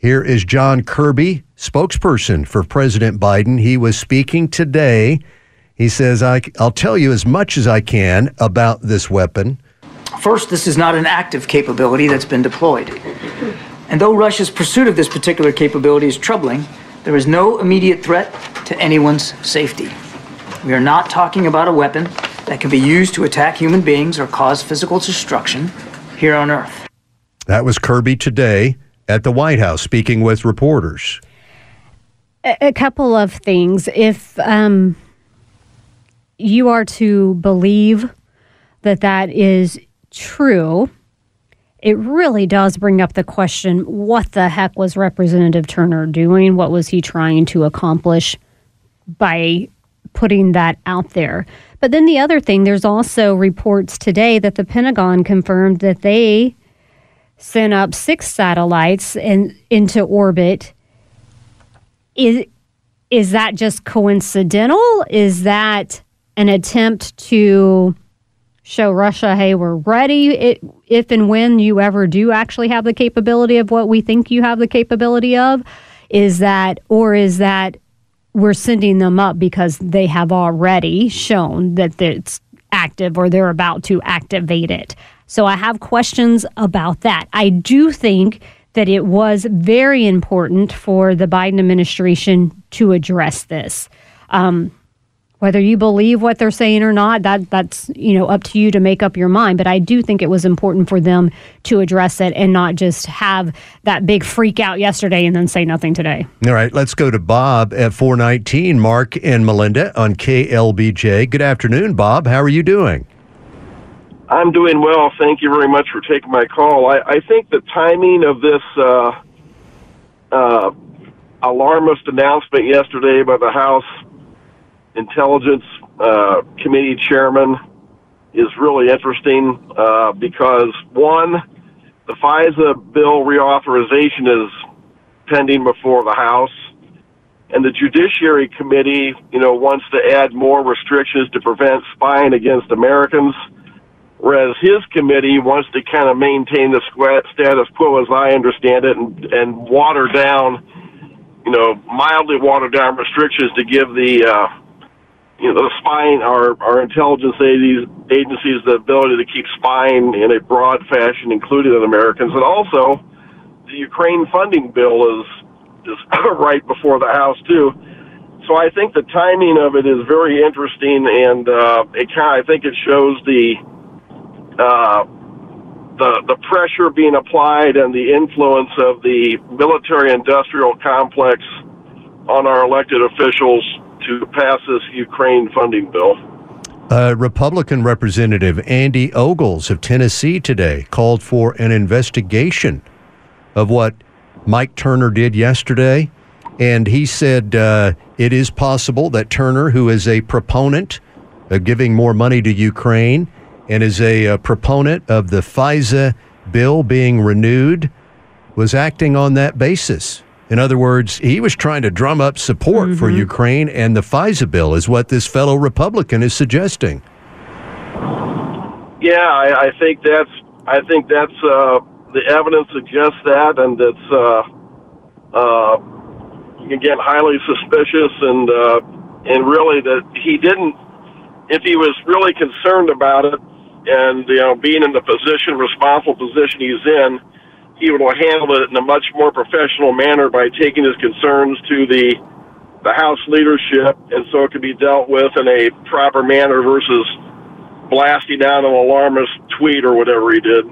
Here 0.00 0.22
is 0.22 0.44
John 0.44 0.84
Kirby, 0.84 1.42
spokesperson 1.56 2.46
for 2.46 2.62
President 2.62 3.18
Biden. 3.18 3.58
He 3.58 3.76
was 3.76 3.98
speaking 3.98 4.46
today. 4.46 5.18
He 5.74 5.88
says, 5.88 6.22
I, 6.22 6.40
will 6.60 6.70
tell 6.70 6.96
you 6.96 7.10
as 7.10 7.26
much 7.26 7.58
as 7.58 7.66
I 7.66 7.80
can 7.80 8.32
about 8.38 8.80
this 8.80 9.10
weapon. 9.10 9.60
First, 10.20 10.50
this 10.50 10.68
is 10.68 10.78
not 10.78 10.94
an 10.94 11.04
active 11.04 11.48
capability 11.48 12.06
that's 12.06 12.24
been 12.24 12.42
deployed. 12.42 12.90
And 13.88 14.00
though 14.00 14.14
Russia's 14.14 14.50
pursuit 14.50 14.86
of 14.86 14.94
this 14.94 15.08
particular 15.08 15.50
capability 15.50 16.06
is 16.06 16.16
troubling, 16.16 16.64
there 17.02 17.16
is 17.16 17.26
no 17.26 17.58
immediate 17.58 18.00
threat 18.00 18.32
to 18.66 18.78
anyone's 18.78 19.34
safety. 19.44 19.88
We 20.64 20.74
are 20.74 20.80
not 20.80 21.10
talking 21.10 21.48
about 21.48 21.66
a 21.66 21.72
weapon 21.72 22.04
that 22.46 22.60
can 22.60 22.70
be 22.70 22.78
used 22.78 23.14
to 23.14 23.24
attack 23.24 23.56
human 23.56 23.80
beings 23.80 24.20
or 24.20 24.28
cause 24.28 24.62
physical 24.62 25.00
destruction 25.00 25.72
here 26.16 26.36
on 26.36 26.52
Earth. 26.52 26.86
That 27.46 27.64
was 27.64 27.80
Kirby 27.80 28.14
today 28.14 28.76
at 29.08 29.24
the 29.24 29.32
White 29.32 29.58
House 29.58 29.82
speaking 29.82 30.20
with 30.20 30.44
reporters. 30.44 31.20
A, 32.44 32.72
couple 32.72 33.16
of 33.16 33.32
things. 33.32 33.88
If 33.94 34.38
um, 34.38 34.96
you 36.38 36.68
are 36.68 36.84
to 36.84 37.34
believe 37.34 38.10
that 38.82 39.00
that 39.00 39.30
is 39.30 39.78
true, 40.10 40.88
it 41.80 41.96
really 41.98 42.46
does 42.46 42.76
bring 42.76 43.00
up 43.00 43.14
the 43.14 43.24
question 43.24 43.80
what 43.80 44.32
the 44.32 44.48
heck 44.48 44.78
was 44.78 44.96
Representative 44.96 45.66
Turner 45.66 46.06
doing? 46.06 46.56
What 46.56 46.70
was 46.70 46.88
he 46.88 47.00
trying 47.00 47.44
to 47.46 47.64
accomplish 47.64 48.36
by 49.18 49.68
putting 50.12 50.52
that 50.52 50.78
out 50.86 51.10
there? 51.10 51.44
But 51.80 51.90
then 51.90 52.04
the 52.06 52.18
other 52.18 52.40
thing, 52.40 52.64
there's 52.64 52.84
also 52.84 53.34
reports 53.34 53.98
today 53.98 54.38
that 54.38 54.54
the 54.54 54.64
Pentagon 54.64 55.22
confirmed 55.22 55.80
that 55.80 56.02
they 56.02 56.54
sent 57.38 57.72
up 57.72 57.94
six 57.94 58.28
satellites 58.28 59.16
in, 59.16 59.56
into 59.70 60.02
orbit. 60.02 60.74
Is, 62.14 62.44
is 63.10 63.30
that 63.30 63.54
just 63.54 63.84
coincidental? 63.84 65.04
Is 65.08 65.44
that 65.44 66.02
an 66.36 66.48
attempt 66.48 67.16
to 67.16 67.94
show 68.62 68.90
Russia, 68.90 69.34
hey, 69.34 69.54
we're 69.54 69.76
ready 69.76 70.28
it, 70.28 70.60
if 70.88 71.10
and 71.10 71.28
when 71.28 71.58
you 71.58 71.80
ever 71.80 72.06
do 72.06 72.30
actually 72.32 72.68
have 72.68 72.84
the 72.84 72.92
capability 72.92 73.56
of 73.56 73.70
what 73.70 73.88
we 73.88 74.02
think 74.02 74.30
you 74.30 74.42
have 74.42 74.58
the 74.58 74.68
capability 74.68 75.36
of? 75.36 75.62
Is 76.10 76.38
that, 76.40 76.80
or 76.88 77.14
is 77.14 77.38
that 77.38 77.78
we're 78.34 78.52
sending 78.52 78.98
them 78.98 79.18
up 79.18 79.38
because 79.38 79.78
they 79.78 80.06
have 80.06 80.32
already 80.32 81.08
shown 81.08 81.76
that 81.76 82.00
it's 82.00 82.40
active 82.70 83.16
or 83.16 83.30
they're 83.30 83.48
about 83.48 83.84
to 83.84 84.02
activate 84.02 84.70
it? 84.70 84.94
So 85.28 85.46
I 85.46 85.56
have 85.56 85.78
questions 85.80 86.44
about 86.56 87.02
that. 87.02 87.28
I 87.32 87.50
do 87.50 87.92
think 87.92 88.42
that 88.72 88.88
it 88.88 89.06
was 89.06 89.46
very 89.50 90.06
important 90.06 90.72
for 90.72 91.14
the 91.14 91.26
Biden 91.26 91.58
administration 91.58 92.50
to 92.70 92.92
address 92.92 93.44
this. 93.44 93.88
Um, 94.30 94.72
whether 95.38 95.60
you 95.60 95.76
believe 95.76 96.20
what 96.20 96.38
they're 96.38 96.50
saying 96.50 96.82
or 96.82 96.92
not, 96.92 97.22
that 97.22 97.48
that's 97.50 97.90
you 97.94 98.14
know 98.18 98.26
up 98.26 98.42
to 98.44 98.58
you 98.58 98.70
to 98.70 98.80
make 98.80 99.02
up 99.02 99.16
your 99.16 99.28
mind. 99.28 99.58
But 99.58 99.66
I 99.66 99.78
do 99.78 100.02
think 100.02 100.20
it 100.20 100.30
was 100.30 100.44
important 100.44 100.88
for 100.88 101.00
them 101.00 101.30
to 101.64 101.80
address 101.80 102.20
it 102.20 102.32
and 102.34 102.52
not 102.52 102.74
just 102.74 103.06
have 103.06 103.54
that 103.84 104.04
big 104.04 104.24
freak 104.24 104.58
out 104.58 104.80
yesterday 104.80 105.26
and 105.26 105.36
then 105.36 105.46
say 105.46 105.64
nothing 105.64 105.94
today. 105.94 106.26
All 106.46 106.54
right, 106.54 106.72
let's 106.72 106.94
go 106.94 107.10
to 107.10 107.18
Bob 107.18 107.72
at 107.72 107.94
419. 107.94 108.80
Mark 108.80 109.16
and 109.24 109.46
Melinda 109.46 109.96
on 110.00 110.14
KLBJ. 110.14 111.30
Good 111.30 111.42
afternoon, 111.42 111.94
Bob. 111.94 112.26
How 112.26 112.42
are 112.42 112.48
you 112.48 112.62
doing? 112.62 113.06
I'm 114.28 114.52
doing 114.52 114.80
well. 114.80 115.10
Thank 115.18 115.40
you 115.40 115.50
very 115.50 115.68
much 115.68 115.88
for 115.90 116.02
taking 116.02 116.30
my 116.30 116.44
call. 116.44 116.90
I, 116.90 116.98
I 116.98 117.20
think 117.20 117.48
the 117.48 117.62
timing 117.72 118.24
of 118.24 118.42
this 118.42 118.62
uh, 118.76 119.22
uh, 120.30 120.70
alarmist 121.42 122.06
announcement 122.06 122.66
yesterday 122.66 123.22
by 123.22 123.38
the 123.38 123.50
House 123.50 123.84
Intelligence 124.94 125.64
uh, 125.98 126.42
Committee 126.62 126.96
chairman 127.08 127.56
is 128.34 128.48
really 128.60 128.92
interesting 128.92 129.72
uh, 129.76 130.12
because, 130.12 130.74
one, 130.92 131.42
the 132.06 132.14
FISA 132.14 132.92
bill 132.92 133.24
reauthorization 133.24 134.44
is 134.44 134.52
pending 135.26 135.64
before 135.64 136.04
the 136.04 136.14
House. 136.14 136.50
And 137.48 137.64
the 137.64 137.70
Judiciary 137.70 138.50
Committee, 138.58 139.14
you 139.32 139.40
know, 139.40 139.54
wants 139.54 139.86
to 139.92 140.14
add 140.14 140.34
more 140.34 140.62
restrictions 140.62 141.30
to 141.30 141.40
prevent 141.40 141.82
spying 141.94 142.34
against 142.34 142.70
Americans 142.70 143.34
whereas 144.18 144.54
his 144.60 144.82
committee 144.90 145.38
wants 145.38 145.70
to 145.72 145.80
kind 145.82 146.10
of 146.10 146.18
maintain 146.18 146.74
the 146.74 146.82
status 147.32 147.68
quo, 147.76 148.02
as 148.02 148.10
I 148.10 148.34
understand 148.34 148.84
it, 148.84 148.96
and, 148.96 149.24
and 149.32 149.56
water 149.56 150.10
down, 150.10 150.66
you 151.46 151.52
know, 151.52 151.74
mildly 151.86 152.36
water 152.36 152.68
down 152.68 152.98
restrictions 152.98 153.54
to 153.54 153.64
give 153.64 153.94
the, 153.94 154.26
uh, 154.26 154.48
you 155.38 155.54
know, 155.54 155.54
the 155.54 155.70
spying, 155.78 156.20
our, 156.20 156.58
our 156.58 156.82
intelligence 156.82 157.38
agencies 157.38 158.58
the 158.66 158.74
ability 158.82 159.22
to 159.22 159.26
keep 159.30 159.46
spying 159.56 160.12
in 160.18 160.34
a 160.34 160.42
broad 160.42 160.82
fashion, 160.90 161.30
including 161.30 161.72
on 161.72 161.86
Americans. 161.86 162.34
And 162.34 162.42
also, 162.42 162.98
the 163.70 163.78
Ukraine 163.78 164.26
funding 164.34 164.74
bill 164.74 165.22
is, 165.22 165.26
is 165.86 165.98
right 166.42 166.66
before 166.66 166.98
the 166.98 167.10
House, 167.14 167.38
too. 167.46 167.70
So 168.50 168.56
I 168.56 168.70
think 168.74 168.94
the 168.94 169.06
timing 169.12 169.60
of 169.60 169.76
it 169.76 169.86
is 169.86 170.02
very 170.08 170.42
interesting, 170.42 171.06
and 171.06 171.46
uh, 171.46 171.84
it 171.94 172.08
kind 172.10 172.40
of, 172.40 172.42
I 172.42 172.46
think 172.48 172.64
it 172.64 172.74
shows 172.82 173.20
the 173.28 173.60
uh, 174.58 175.04
the 175.98 176.22
the 176.26 176.36
pressure 176.50 176.90
being 176.90 177.14
applied 177.14 177.76
and 177.76 177.94
the 177.94 178.12
influence 178.12 178.70
of 178.78 179.02
the 179.02 179.38
military 179.50 180.12
industrial 180.12 180.74
complex 180.82 181.42
on 182.28 182.46
our 182.46 182.64
elected 182.64 183.00
officials 183.02 183.64
to 184.06 184.26
pass 184.32 184.58
this 184.68 184.82
Ukraine 184.92 185.50
funding 185.54 185.90
bill. 185.90 186.16
Uh, 186.90 187.14
Republican 187.18 187.82
Representative 187.82 188.58
Andy 188.66 189.12
Ogles 189.12 189.70
of 189.70 189.80
Tennessee 189.80 190.40
today 190.40 190.86
called 190.90 191.22
for 191.22 191.52
an 191.60 191.70
investigation 191.70 192.80
of 193.54 193.68
what 193.68 193.94
Mike 194.46 194.74
Turner 194.74 195.10
did 195.10 195.34
yesterday. 195.36 196.10
And 196.58 196.86
he 196.86 197.06
said 197.06 197.54
uh, 197.54 197.92
it 198.16 198.32
is 198.32 198.50
possible 198.50 199.10
that 199.10 199.30
Turner, 199.30 199.70
who 199.70 199.88
is 199.90 200.08
a 200.08 200.22
proponent 200.22 201.00
of 201.50 201.64
giving 201.64 201.94
more 201.94 202.14
money 202.14 202.40
to 202.42 202.52
Ukraine 202.52 203.28
and 203.68 203.82
is 203.82 204.00
a, 204.00 204.26
a 204.26 204.38
proponent 204.38 205.08
of 205.10 205.30
the 205.30 205.40
FISA 205.40 206.14
bill 206.50 206.82
being 206.82 207.20
renewed, 207.20 207.90
was 208.56 208.74
acting 208.74 209.16
on 209.16 209.34
that 209.34 209.58
basis. 209.58 210.22
In 210.50 210.58
other 210.58 210.78
words, 210.78 211.18
he 211.18 211.40
was 211.40 211.54
trying 211.54 211.82
to 211.82 211.90
drum 211.90 212.20
up 212.20 212.38
support 212.38 212.88
mm-hmm. 212.88 212.98
for 212.98 213.10
Ukraine, 213.10 213.68
and 213.68 213.94
the 213.94 214.00
FISA 214.00 214.50
bill 214.50 214.74
is 214.74 214.88
what 214.88 215.08
this 215.08 215.26
fellow 215.26 215.56
Republican 215.56 216.22
is 216.22 216.32
suggesting. 216.32 217.02
Yeah, 219.00 219.20
I, 219.20 219.68
I 219.68 219.78
think 219.78 220.00
that's 220.02 220.30
I 220.66 220.80
think 220.88 221.08
that's 221.08 221.32
uh, 221.44 221.80
the 222.12 222.22
evidence 222.28 222.68
suggests 222.72 223.20
that, 223.24 223.58
and 223.58 223.80
it's 223.80 224.08
uh, 224.10 224.42
uh, 225.36 225.76
again 226.72 226.98
highly 226.98 227.36
suspicious, 227.46 228.12
and 228.20 228.50
uh, 228.50 228.80
and 229.28 229.46
really 229.46 229.80
that 229.82 230.02
he 230.24 230.38
didn't. 230.38 230.74
If 231.50 231.62
he 231.62 231.76
was 231.76 231.94
really 232.06 232.34
concerned 232.34 232.90
about 232.90 233.24
it, 233.24 233.40
and 233.88 234.28
you 234.28 234.36
know, 234.36 234.54
being 234.54 234.84
in 234.84 234.92
the 234.92 235.00
position, 235.00 235.56
responsible 235.56 236.16
position 236.16 236.60
he's 236.60 236.84
in 236.84 237.20
he 237.80 237.90
would 237.90 238.00
handle 238.00 238.50
it 238.60 238.70
in 238.70 238.76
a 238.76 238.82
much 238.82 239.04
more 239.14 239.32
professional 239.32 239.92
manner 239.92 240.28
by 240.28 240.48
taking 240.60 240.84
his 240.84 240.96
concerns 240.96 241.58
to 241.68 241.86
the 241.86 242.14
the 242.84 242.92
House 242.92 243.18
leadership, 243.26 243.98
and 244.10 244.24
so 244.30 244.44
it 244.44 244.52
could 244.52 244.62
be 244.62 244.72
dealt 244.74 245.08
with 245.08 245.32
in 245.36 245.48
a 245.48 245.68
proper 245.88 246.22
manner 246.22 246.62
versus 246.62 247.06
blasting 247.90 248.44
out 248.44 248.64
an 248.64 248.72
alarmist 248.72 249.32
tweet 249.58 249.84
or 249.84 249.94
whatever 249.94 250.32
he 250.32 250.38
did. 250.38 250.64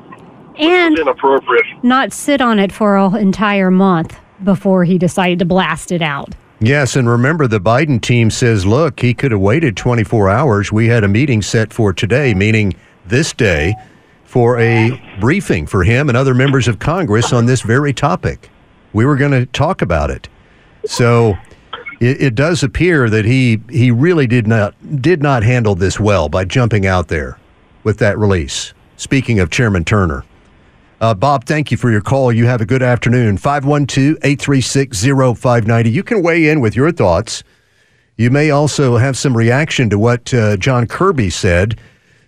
And 0.56 0.96
inappropriate. 0.96 1.64
Not 1.82 2.12
sit 2.12 2.40
on 2.40 2.60
it 2.60 2.70
for 2.70 2.96
an 2.96 3.16
entire 3.16 3.72
month 3.72 4.20
before 4.44 4.84
he 4.84 4.98
decided 4.98 5.40
to 5.40 5.44
blast 5.44 5.90
it 5.90 6.00
out. 6.00 6.34
Yes, 6.60 6.94
and 6.94 7.08
remember 7.08 7.48
the 7.48 7.60
Biden 7.60 8.00
team 8.00 8.30
says, 8.30 8.64
look, 8.64 9.00
he 9.00 9.12
could 9.12 9.32
have 9.32 9.40
waited 9.40 9.76
24 9.76 10.30
hours. 10.30 10.70
We 10.70 10.86
had 10.86 11.02
a 11.02 11.08
meeting 11.08 11.42
set 11.42 11.72
for 11.72 11.92
today, 11.92 12.34
meaning 12.34 12.74
this 13.08 13.32
day 13.32 13.74
for 14.24 14.58
a 14.58 15.00
briefing 15.20 15.66
for 15.66 15.84
him 15.84 16.08
and 16.08 16.16
other 16.16 16.34
members 16.34 16.68
of 16.68 16.78
Congress 16.78 17.32
on 17.32 17.46
this 17.46 17.62
very 17.62 17.92
topic. 17.92 18.50
We 18.92 19.06
were 19.06 19.16
going 19.16 19.32
to 19.32 19.46
talk 19.46 19.82
about 19.82 20.10
it. 20.10 20.28
So 20.84 21.34
it, 22.00 22.22
it, 22.22 22.34
does 22.34 22.62
appear 22.62 23.08
that 23.08 23.24
he 23.24 23.60
he 23.70 23.90
really 23.90 24.26
did 24.26 24.46
not 24.46 24.74
did 25.00 25.22
not 25.22 25.42
handle 25.42 25.74
this 25.74 25.98
well 25.98 26.28
by 26.28 26.44
jumping 26.44 26.86
out 26.86 27.08
there 27.08 27.38
with 27.84 27.98
that 27.98 28.18
release. 28.18 28.74
Speaking 28.96 29.40
of 29.40 29.50
Chairman 29.50 29.84
Turner. 29.84 30.24
Uh, 31.00 31.12
Bob, 31.12 31.44
thank 31.44 31.70
you 31.70 31.76
for 31.76 31.90
your 31.90 32.00
call. 32.00 32.32
You 32.32 32.46
have 32.46 32.62
a 32.62 32.66
good 32.66 32.82
afternoon. 32.82 33.36
512 33.36 34.16
836 34.22 35.02
0590. 35.02 35.90
You 35.90 36.02
can 36.02 36.22
weigh 36.22 36.48
in 36.48 36.60
with 36.60 36.74
your 36.74 36.90
thoughts. 36.90 37.44
You 38.16 38.30
may 38.30 38.50
also 38.50 38.96
have 38.96 39.18
some 39.18 39.36
reaction 39.36 39.90
to 39.90 39.98
what 39.98 40.32
uh, 40.32 40.56
John 40.56 40.86
Kirby 40.86 41.28
said 41.28 41.78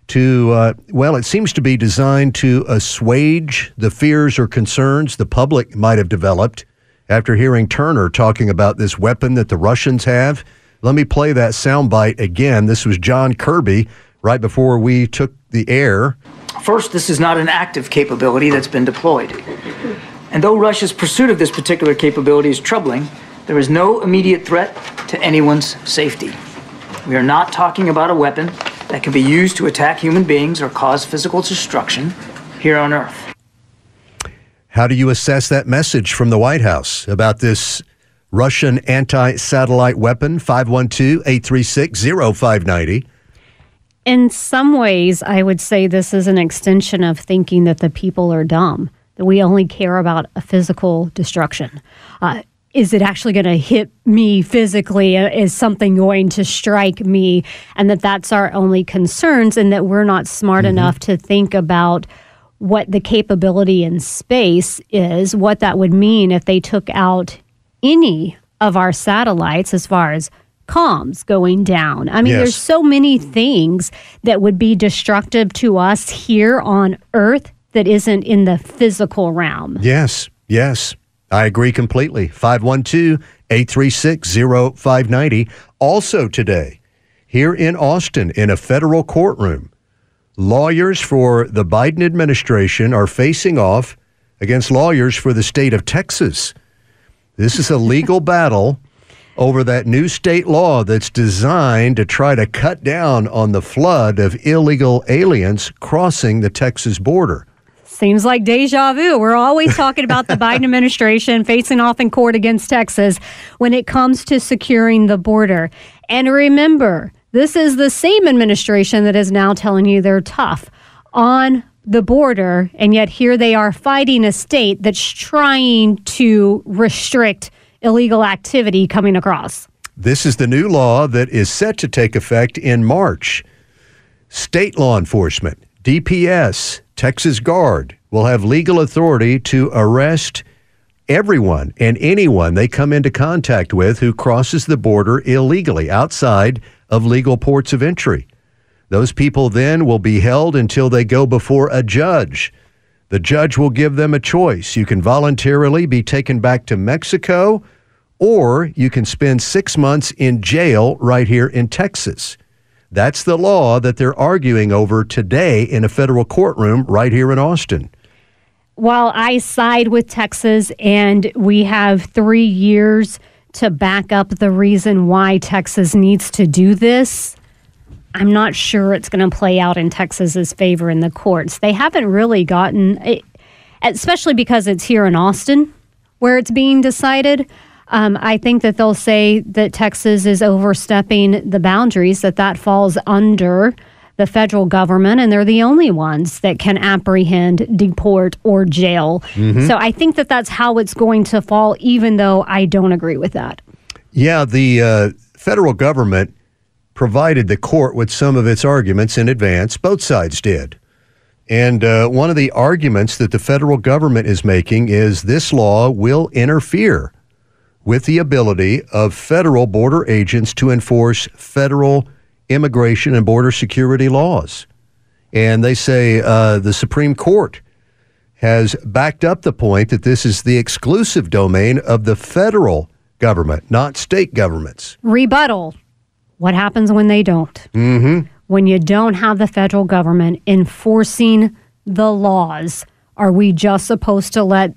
to, 0.08 0.50
uh, 0.52 0.74
well, 0.90 1.16
it 1.16 1.24
seems 1.24 1.52
to 1.54 1.60
be 1.60 1.76
designed 1.76 2.34
to 2.36 2.64
assuage 2.68 3.72
the 3.76 3.90
fears 3.90 4.38
or 4.38 4.48
concerns 4.48 5.16
the 5.16 5.26
public 5.26 5.74
might 5.76 5.98
have 5.98 6.08
developed 6.08 6.64
after 7.08 7.36
hearing 7.36 7.68
Turner 7.68 8.10
talking 8.10 8.50
about 8.50 8.76
this 8.76 8.98
weapon 8.98 9.34
that 9.34 9.48
the 9.48 9.56
Russians 9.56 10.04
have. 10.04 10.44
Let 10.82 10.94
me 10.94 11.04
play 11.04 11.32
that 11.32 11.52
soundbite 11.52 12.20
again. 12.20 12.66
This 12.66 12.84
was 12.84 12.98
John 12.98 13.34
Kirby 13.34 13.88
right 14.22 14.40
before 14.40 14.78
we 14.78 15.06
took 15.06 15.32
the 15.50 15.68
air. 15.68 16.16
First, 16.62 16.92
this 16.92 17.08
is 17.08 17.20
not 17.20 17.38
an 17.38 17.48
active 17.48 17.90
capability 17.90 18.50
that's 18.50 18.68
been 18.68 18.84
deployed. 18.84 19.32
And 20.30 20.44
though 20.44 20.56
Russia's 20.56 20.92
pursuit 20.92 21.30
of 21.30 21.38
this 21.38 21.50
particular 21.50 21.94
capability 21.94 22.50
is 22.50 22.60
troubling, 22.60 23.08
there 23.46 23.58
is 23.58 23.70
no 23.70 24.02
immediate 24.02 24.44
threat 24.44 24.76
to 25.08 25.20
anyone's 25.22 25.76
safety. 25.88 26.32
We 27.06 27.16
are 27.16 27.22
not 27.22 27.52
talking 27.52 27.88
about 27.88 28.10
a 28.10 28.14
weapon 28.14 28.50
that 28.88 29.02
can 29.02 29.12
be 29.12 29.20
used 29.20 29.56
to 29.58 29.66
attack 29.66 29.98
human 29.98 30.24
beings 30.24 30.60
or 30.60 30.68
cause 30.68 31.04
physical 31.04 31.42
destruction 31.42 32.14
here 32.60 32.78
on 32.78 32.92
Earth. 32.92 33.34
How 34.68 34.86
do 34.86 34.94
you 34.94 35.10
assess 35.10 35.48
that 35.48 35.66
message 35.66 36.12
from 36.12 36.30
the 36.30 36.38
White 36.38 36.60
House 36.60 37.08
about 37.08 37.40
this 37.40 37.82
Russian 38.30 38.78
anti 38.80 39.36
satellite 39.36 39.96
weapon? 39.96 40.38
512 40.38 41.22
836 41.26 42.02
0590. 42.38 43.06
In 44.04 44.30
some 44.30 44.78
ways, 44.78 45.22
I 45.22 45.42
would 45.42 45.60
say 45.60 45.86
this 45.86 46.14
is 46.14 46.26
an 46.26 46.38
extension 46.38 47.04
of 47.04 47.18
thinking 47.18 47.64
that 47.64 47.80
the 47.80 47.90
people 47.90 48.32
are 48.32 48.44
dumb, 48.44 48.88
that 49.16 49.24
we 49.24 49.42
only 49.42 49.66
care 49.66 49.98
about 49.98 50.26
a 50.36 50.40
physical 50.40 51.10
destruction. 51.12 51.82
Uh, 52.22 52.42
is 52.74 52.92
it 52.92 53.02
actually 53.02 53.32
going 53.32 53.44
to 53.44 53.56
hit 53.56 53.90
me 54.04 54.42
physically? 54.42 55.16
Uh, 55.16 55.30
is 55.30 55.54
something 55.54 55.96
going 55.96 56.28
to 56.30 56.44
strike 56.44 57.00
me? 57.00 57.44
And 57.76 57.88
that 57.90 58.00
that's 58.00 58.32
our 58.32 58.52
only 58.52 58.84
concerns, 58.84 59.56
and 59.56 59.72
that 59.72 59.86
we're 59.86 60.04
not 60.04 60.26
smart 60.26 60.64
mm-hmm. 60.64 60.78
enough 60.78 60.98
to 61.00 61.16
think 61.16 61.54
about 61.54 62.06
what 62.58 62.90
the 62.90 63.00
capability 63.00 63.84
in 63.84 64.00
space 64.00 64.80
is, 64.90 65.34
what 65.34 65.60
that 65.60 65.78
would 65.78 65.92
mean 65.92 66.32
if 66.32 66.44
they 66.44 66.60
took 66.60 66.90
out 66.90 67.38
any 67.82 68.36
of 68.60 68.76
our 68.76 68.92
satellites 68.92 69.72
as 69.72 69.86
far 69.86 70.12
as 70.12 70.30
comms 70.66 71.24
going 71.24 71.64
down. 71.64 72.08
I 72.08 72.20
mean, 72.20 72.32
yes. 72.32 72.38
there's 72.38 72.56
so 72.56 72.82
many 72.82 73.18
things 73.18 73.90
that 74.24 74.42
would 74.42 74.58
be 74.58 74.74
destructive 74.74 75.52
to 75.54 75.78
us 75.78 76.10
here 76.10 76.60
on 76.60 76.98
Earth 77.14 77.52
that 77.72 77.86
isn't 77.86 78.24
in 78.24 78.44
the 78.44 78.58
physical 78.58 79.32
realm. 79.32 79.78
Yes, 79.80 80.28
yes. 80.48 80.94
I 81.30 81.44
agree 81.44 81.72
completely. 81.72 82.28
512 82.28 83.22
836 83.50 84.34
0590. 84.34 85.48
Also 85.78 86.28
today, 86.28 86.80
here 87.26 87.54
in 87.54 87.76
Austin, 87.76 88.30
in 88.30 88.50
a 88.50 88.56
federal 88.56 89.04
courtroom, 89.04 89.70
lawyers 90.36 91.00
for 91.00 91.46
the 91.46 91.64
Biden 91.64 92.02
administration 92.02 92.94
are 92.94 93.06
facing 93.06 93.58
off 93.58 93.96
against 94.40 94.70
lawyers 94.70 95.16
for 95.16 95.32
the 95.32 95.42
state 95.42 95.74
of 95.74 95.84
Texas. 95.84 96.54
This 97.36 97.58
is 97.58 97.70
a 97.70 97.78
legal 97.94 98.20
battle 98.20 98.80
over 99.36 99.62
that 99.64 99.86
new 99.86 100.08
state 100.08 100.46
law 100.46 100.82
that's 100.82 101.10
designed 101.10 101.96
to 101.96 102.04
try 102.04 102.34
to 102.34 102.46
cut 102.46 102.82
down 102.82 103.28
on 103.28 103.52
the 103.52 103.62
flood 103.62 104.18
of 104.18 104.36
illegal 104.44 105.04
aliens 105.08 105.70
crossing 105.80 106.40
the 106.40 106.50
Texas 106.50 106.98
border. 106.98 107.46
Seems 107.98 108.24
like 108.24 108.44
deja 108.44 108.92
vu. 108.92 109.18
We're 109.18 109.34
always 109.34 109.74
talking 109.76 110.04
about 110.04 110.28
the 110.28 110.34
Biden 110.36 110.62
administration 110.62 111.42
facing 111.42 111.80
off 111.80 111.98
in 111.98 112.12
court 112.12 112.36
against 112.36 112.70
Texas 112.70 113.18
when 113.58 113.74
it 113.74 113.88
comes 113.88 114.24
to 114.26 114.38
securing 114.38 115.06
the 115.06 115.18
border. 115.18 115.68
And 116.08 116.28
remember, 116.28 117.12
this 117.32 117.56
is 117.56 117.74
the 117.74 117.90
same 117.90 118.28
administration 118.28 119.02
that 119.02 119.16
is 119.16 119.32
now 119.32 119.52
telling 119.52 119.84
you 119.84 120.00
they're 120.00 120.20
tough 120.20 120.70
on 121.12 121.64
the 121.84 122.00
border, 122.00 122.70
and 122.74 122.94
yet 122.94 123.08
here 123.08 123.36
they 123.36 123.56
are 123.56 123.72
fighting 123.72 124.24
a 124.24 124.30
state 124.30 124.80
that's 124.80 125.10
trying 125.10 125.96
to 126.04 126.62
restrict 126.66 127.50
illegal 127.82 128.24
activity 128.24 128.86
coming 128.86 129.16
across. 129.16 129.66
This 129.96 130.24
is 130.24 130.36
the 130.36 130.46
new 130.46 130.68
law 130.68 131.08
that 131.08 131.30
is 131.30 131.50
set 131.50 131.78
to 131.78 131.88
take 131.88 132.14
effect 132.14 132.58
in 132.58 132.84
March. 132.84 133.42
State 134.28 134.78
law 134.78 134.96
enforcement, 134.96 135.60
DPS, 135.82 136.82
Texas 136.98 137.38
Guard 137.38 137.96
will 138.10 138.24
have 138.24 138.42
legal 138.42 138.80
authority 138.80 139.38
to 139.38 139.70
arrest 139.72 140.42
everyone 141.08 141.72
and 141.76 141.96
anyone 142.00 142.54
they 142.54 142.66
come 142.66 142.92
into 142.92 143.08
contact 143.08 143.72
with 143.72 144.00
who 144.00 144.12
crosses 144.12 144.66
the 144.66 144.76
border 144.76 145.20
illegally 145.20 145.88
outside 145.88 146.60
of 146.88 147.06
legal 147.06 147.36
ports 147.36 147.72
of 147.72 147.84
entry. 147.84 148.26
Those 148.88 149.12
people 149.12 149.48
then 149.48 149.86
will 149.86 150.00
be 150.00 150.18
held 150.18 150.56
until 150.56 150.90
they 150.90 151.04
go 151.04 151.24
before 151.24 151.68
a 151.70 151.84
judge. 151.84 152.52
The 153.10 153.20
judge 153.20 153.56
will 153.56 153.70
give 153.70 153.94
them 153.94 154.12
a 154.12 154.18
choice. 154.18 154.74
You 154.74 154.84
can 154.84 155.00
voluntarily 155.00 155.86
be 155.86 156.02
taken 156.02 156.40
back 156.40 156.66
to 156.66 156.76
Mexico, 156.76 157.62
or 158.18 158.72
you 158.74 158.90
can 158.90 159.04
spend 159.04 159.40
six 159.40 159.78
months 159.78 160.10
in 160.16 160.42
jail 160.42 160.96
right 160.96 161.28
here 161.28 161.46
in 161.46 161.68
Texas. 161.68 162.36
That's 162.90 163.24
the 163.24 163.36
law 163.36 163.80
that 163.80 163.96
they're 163.96 164.18
arguing 164.18 164.72
over 164.72 165.04
today 165.04 165.62
in 165.62 165.84
a 165.84 165.88
federal 165.88 166.24
courtroom 166.24 166.84
right 166.84 167.12
here 167.12 167.30
in 167.30 167.38
Austin. 167.38 167.90
While 168.76 169.12
I 169.14 169.38
side 169.38 169.88
with 169.88 170.08
Texas 170.08 170.72
and 170.78 171.30
we 171.34 171.64
have 171.64 172.02
three 172.02 172.44
years 172.44 173.18
to 173.54 173.70
back 173.70 174.12
up 174.12 174.30
the 174.30 174.50
reason 174.50 175.06
why 175.06 175.38
Texas 175.38 175.94
needs 175.94 176.30
to 176.30 176.46
do 176.46 176.74
this, 176.74 177.36
I'm 178.14 178.32
not 178.32 178.54
sure 178.54 178.94
it's 178.94 179.08
going 179.08 179.28
to 179.28 179.36
play 179.36 179.60
out 179.60 179.76
in 179.76 179.90
Texas's 179.90 180.52
favor 180.52 180.88
in 180.88 181.00
the 181.00 181.10
courts. 181.10 181.58
They 181.58 181.72
haven't 181.72 182.06
really 182.06 182.44
gotten, 182.44 182.98
eh, 183.02 183.20
especially 183.82 184.34
because 184.34 184.66
it's 184.66 184.84
here 184.84 185.04
in 185.04 185.14
Austin 185.14 185.74
where 186.18 186.38
it's 186.38 186.50
being 186.50 186.80
decided. 186.80 187.50
Um, 187.90 188.18
I 188.20 188.38
think 188.38 188.62
that 188.62 188.76
they'll 188.76 188.94
say 188.94 189.40
that 189.40 189.72
Texas 189.72 190.26
is 190.26 190.42
overstepping 190.42 191.48
the 191.48 191.60
boundaries, 191.60 192.20
that 192.20 192.36
that 192.36 192.58
falls 192.58 192.98
under 193.06 193.74
the 194.16 194.26
federal 194.26 194.66
government, 194.66 195.20
and 195.20 195.30
they're 195.30 195.44
the 195.44 195.62
only 195.62 195.90
ones 195.90 196.40
that 196.40 196.58
can 196.58 196.76
apprehend, 196.76 197.78
deport, 197.78 198.36
or 198.42 198.64
jail. 198.64 199.20
Mm-hmm. 199.34 199.66
So 199.66 199.76
I 199.76 199.92
think 199.92 200.16
that 200.16 200.28
that's 200.28 200.48
how 200.48 200.78
it's 200.78 200.92
going 200.92 201.24
to 201.24 201.40
fall, 201.40 201.76
even 201.78 202.16
though 202.16 202.44
I 202.48 202.66
don't 202.66 202.92
agree 202.92 203.16
with 203.16 203.32
that. 203.32 203.62
Yeah, 204.10 204.44
the 204.44 204.82
uh, 204.82 205.10
federal 205.34 205.72
government 205.72 206.34
provided 206.94 207.46
the 207.46 207.56
court 207.56 207.94
with 207.94 208.10
some 208.10 208.34
of 208.34 208.44
its 208.46 208.64
arguments 208.64 209.16
in 209.16 209.28
advance. 209.28 209.76
Both 209.76 210.02
sides 210.02 210.40
did. 210.40 210.78
And 211.48 211.84
uh, 211.84 212.08
one 212.08 212.28
of 212.28 212.36
the 212.36 212.50
arguments 212.50 213.16
that 213.18 213.30
the 213.30 213.38
federal 213.38 213.78
government 213.78 214.26
is 214.26 214.44
making 214.44 214.88
is 214.88 215.22
this 215.22 215.52
law 215.52 215.88
will 215.90 216.28
interfere 216.32 217.12
with 217.88 218.04
the 218.04 218.18
ability 218.18 218.82
of 218.92 219.14
federal 219.14 219.66
border 219.66 220.06
agents 220.10 220.52
to 220.52 220.68
enforce 220.68 221.26
federal 221.34 222.06
immigration 222.50 223.14
and 223.14 223.24
border 223.24 223.50
security 223.50 224.10
laws. 224.10 224.66
And 225.32 225.64
they 225.64 225.72
say 225.72 226.20
uh, 226.20 226.58
the 226.58 226.74
Supreme 226.74 227.14
Court 227.14 227.62
has 228.34 228.76
backed 228.84 229.24
up 229.24 229.40
the 229.40 229.54
point 229.54 229.88
that 229.88 230.02
this 230.02 230.26
is 230.26 230.42
the 230.42 230.58
exclusive 230.58 231.30
domain 231.30 231.78
of 231.78 232.04
the 232.04 232.14
federal 232.14 232.90
government, 233.20 233.70
not 233.70 233.96
state 233.96 234.34
governments. 234.34 234.98
Rebuttal. 235.02 235.74
What 236.36 236.52
happens 236.52 236.92
when 236.92 237.06
they 237.06 237.22
don't? 237.22 237.54
Mm-hmm. 237.72 238.28
When 238.48 238.66
you 238.66 238.78
don't 238.78 239.14
have 239.14 239.38
the 239.38 239.48
federal 239.48 239.84
government 239.84 240.42
enforcing 240.46 241.56
the 241.86 242.12
laws, 242.12 242.84
are 243.16 243.32
we 243.32 243.50
just 243.50 243.86
supposed 243.86 244.34
to 244.34 244.44
let 244.44 244.74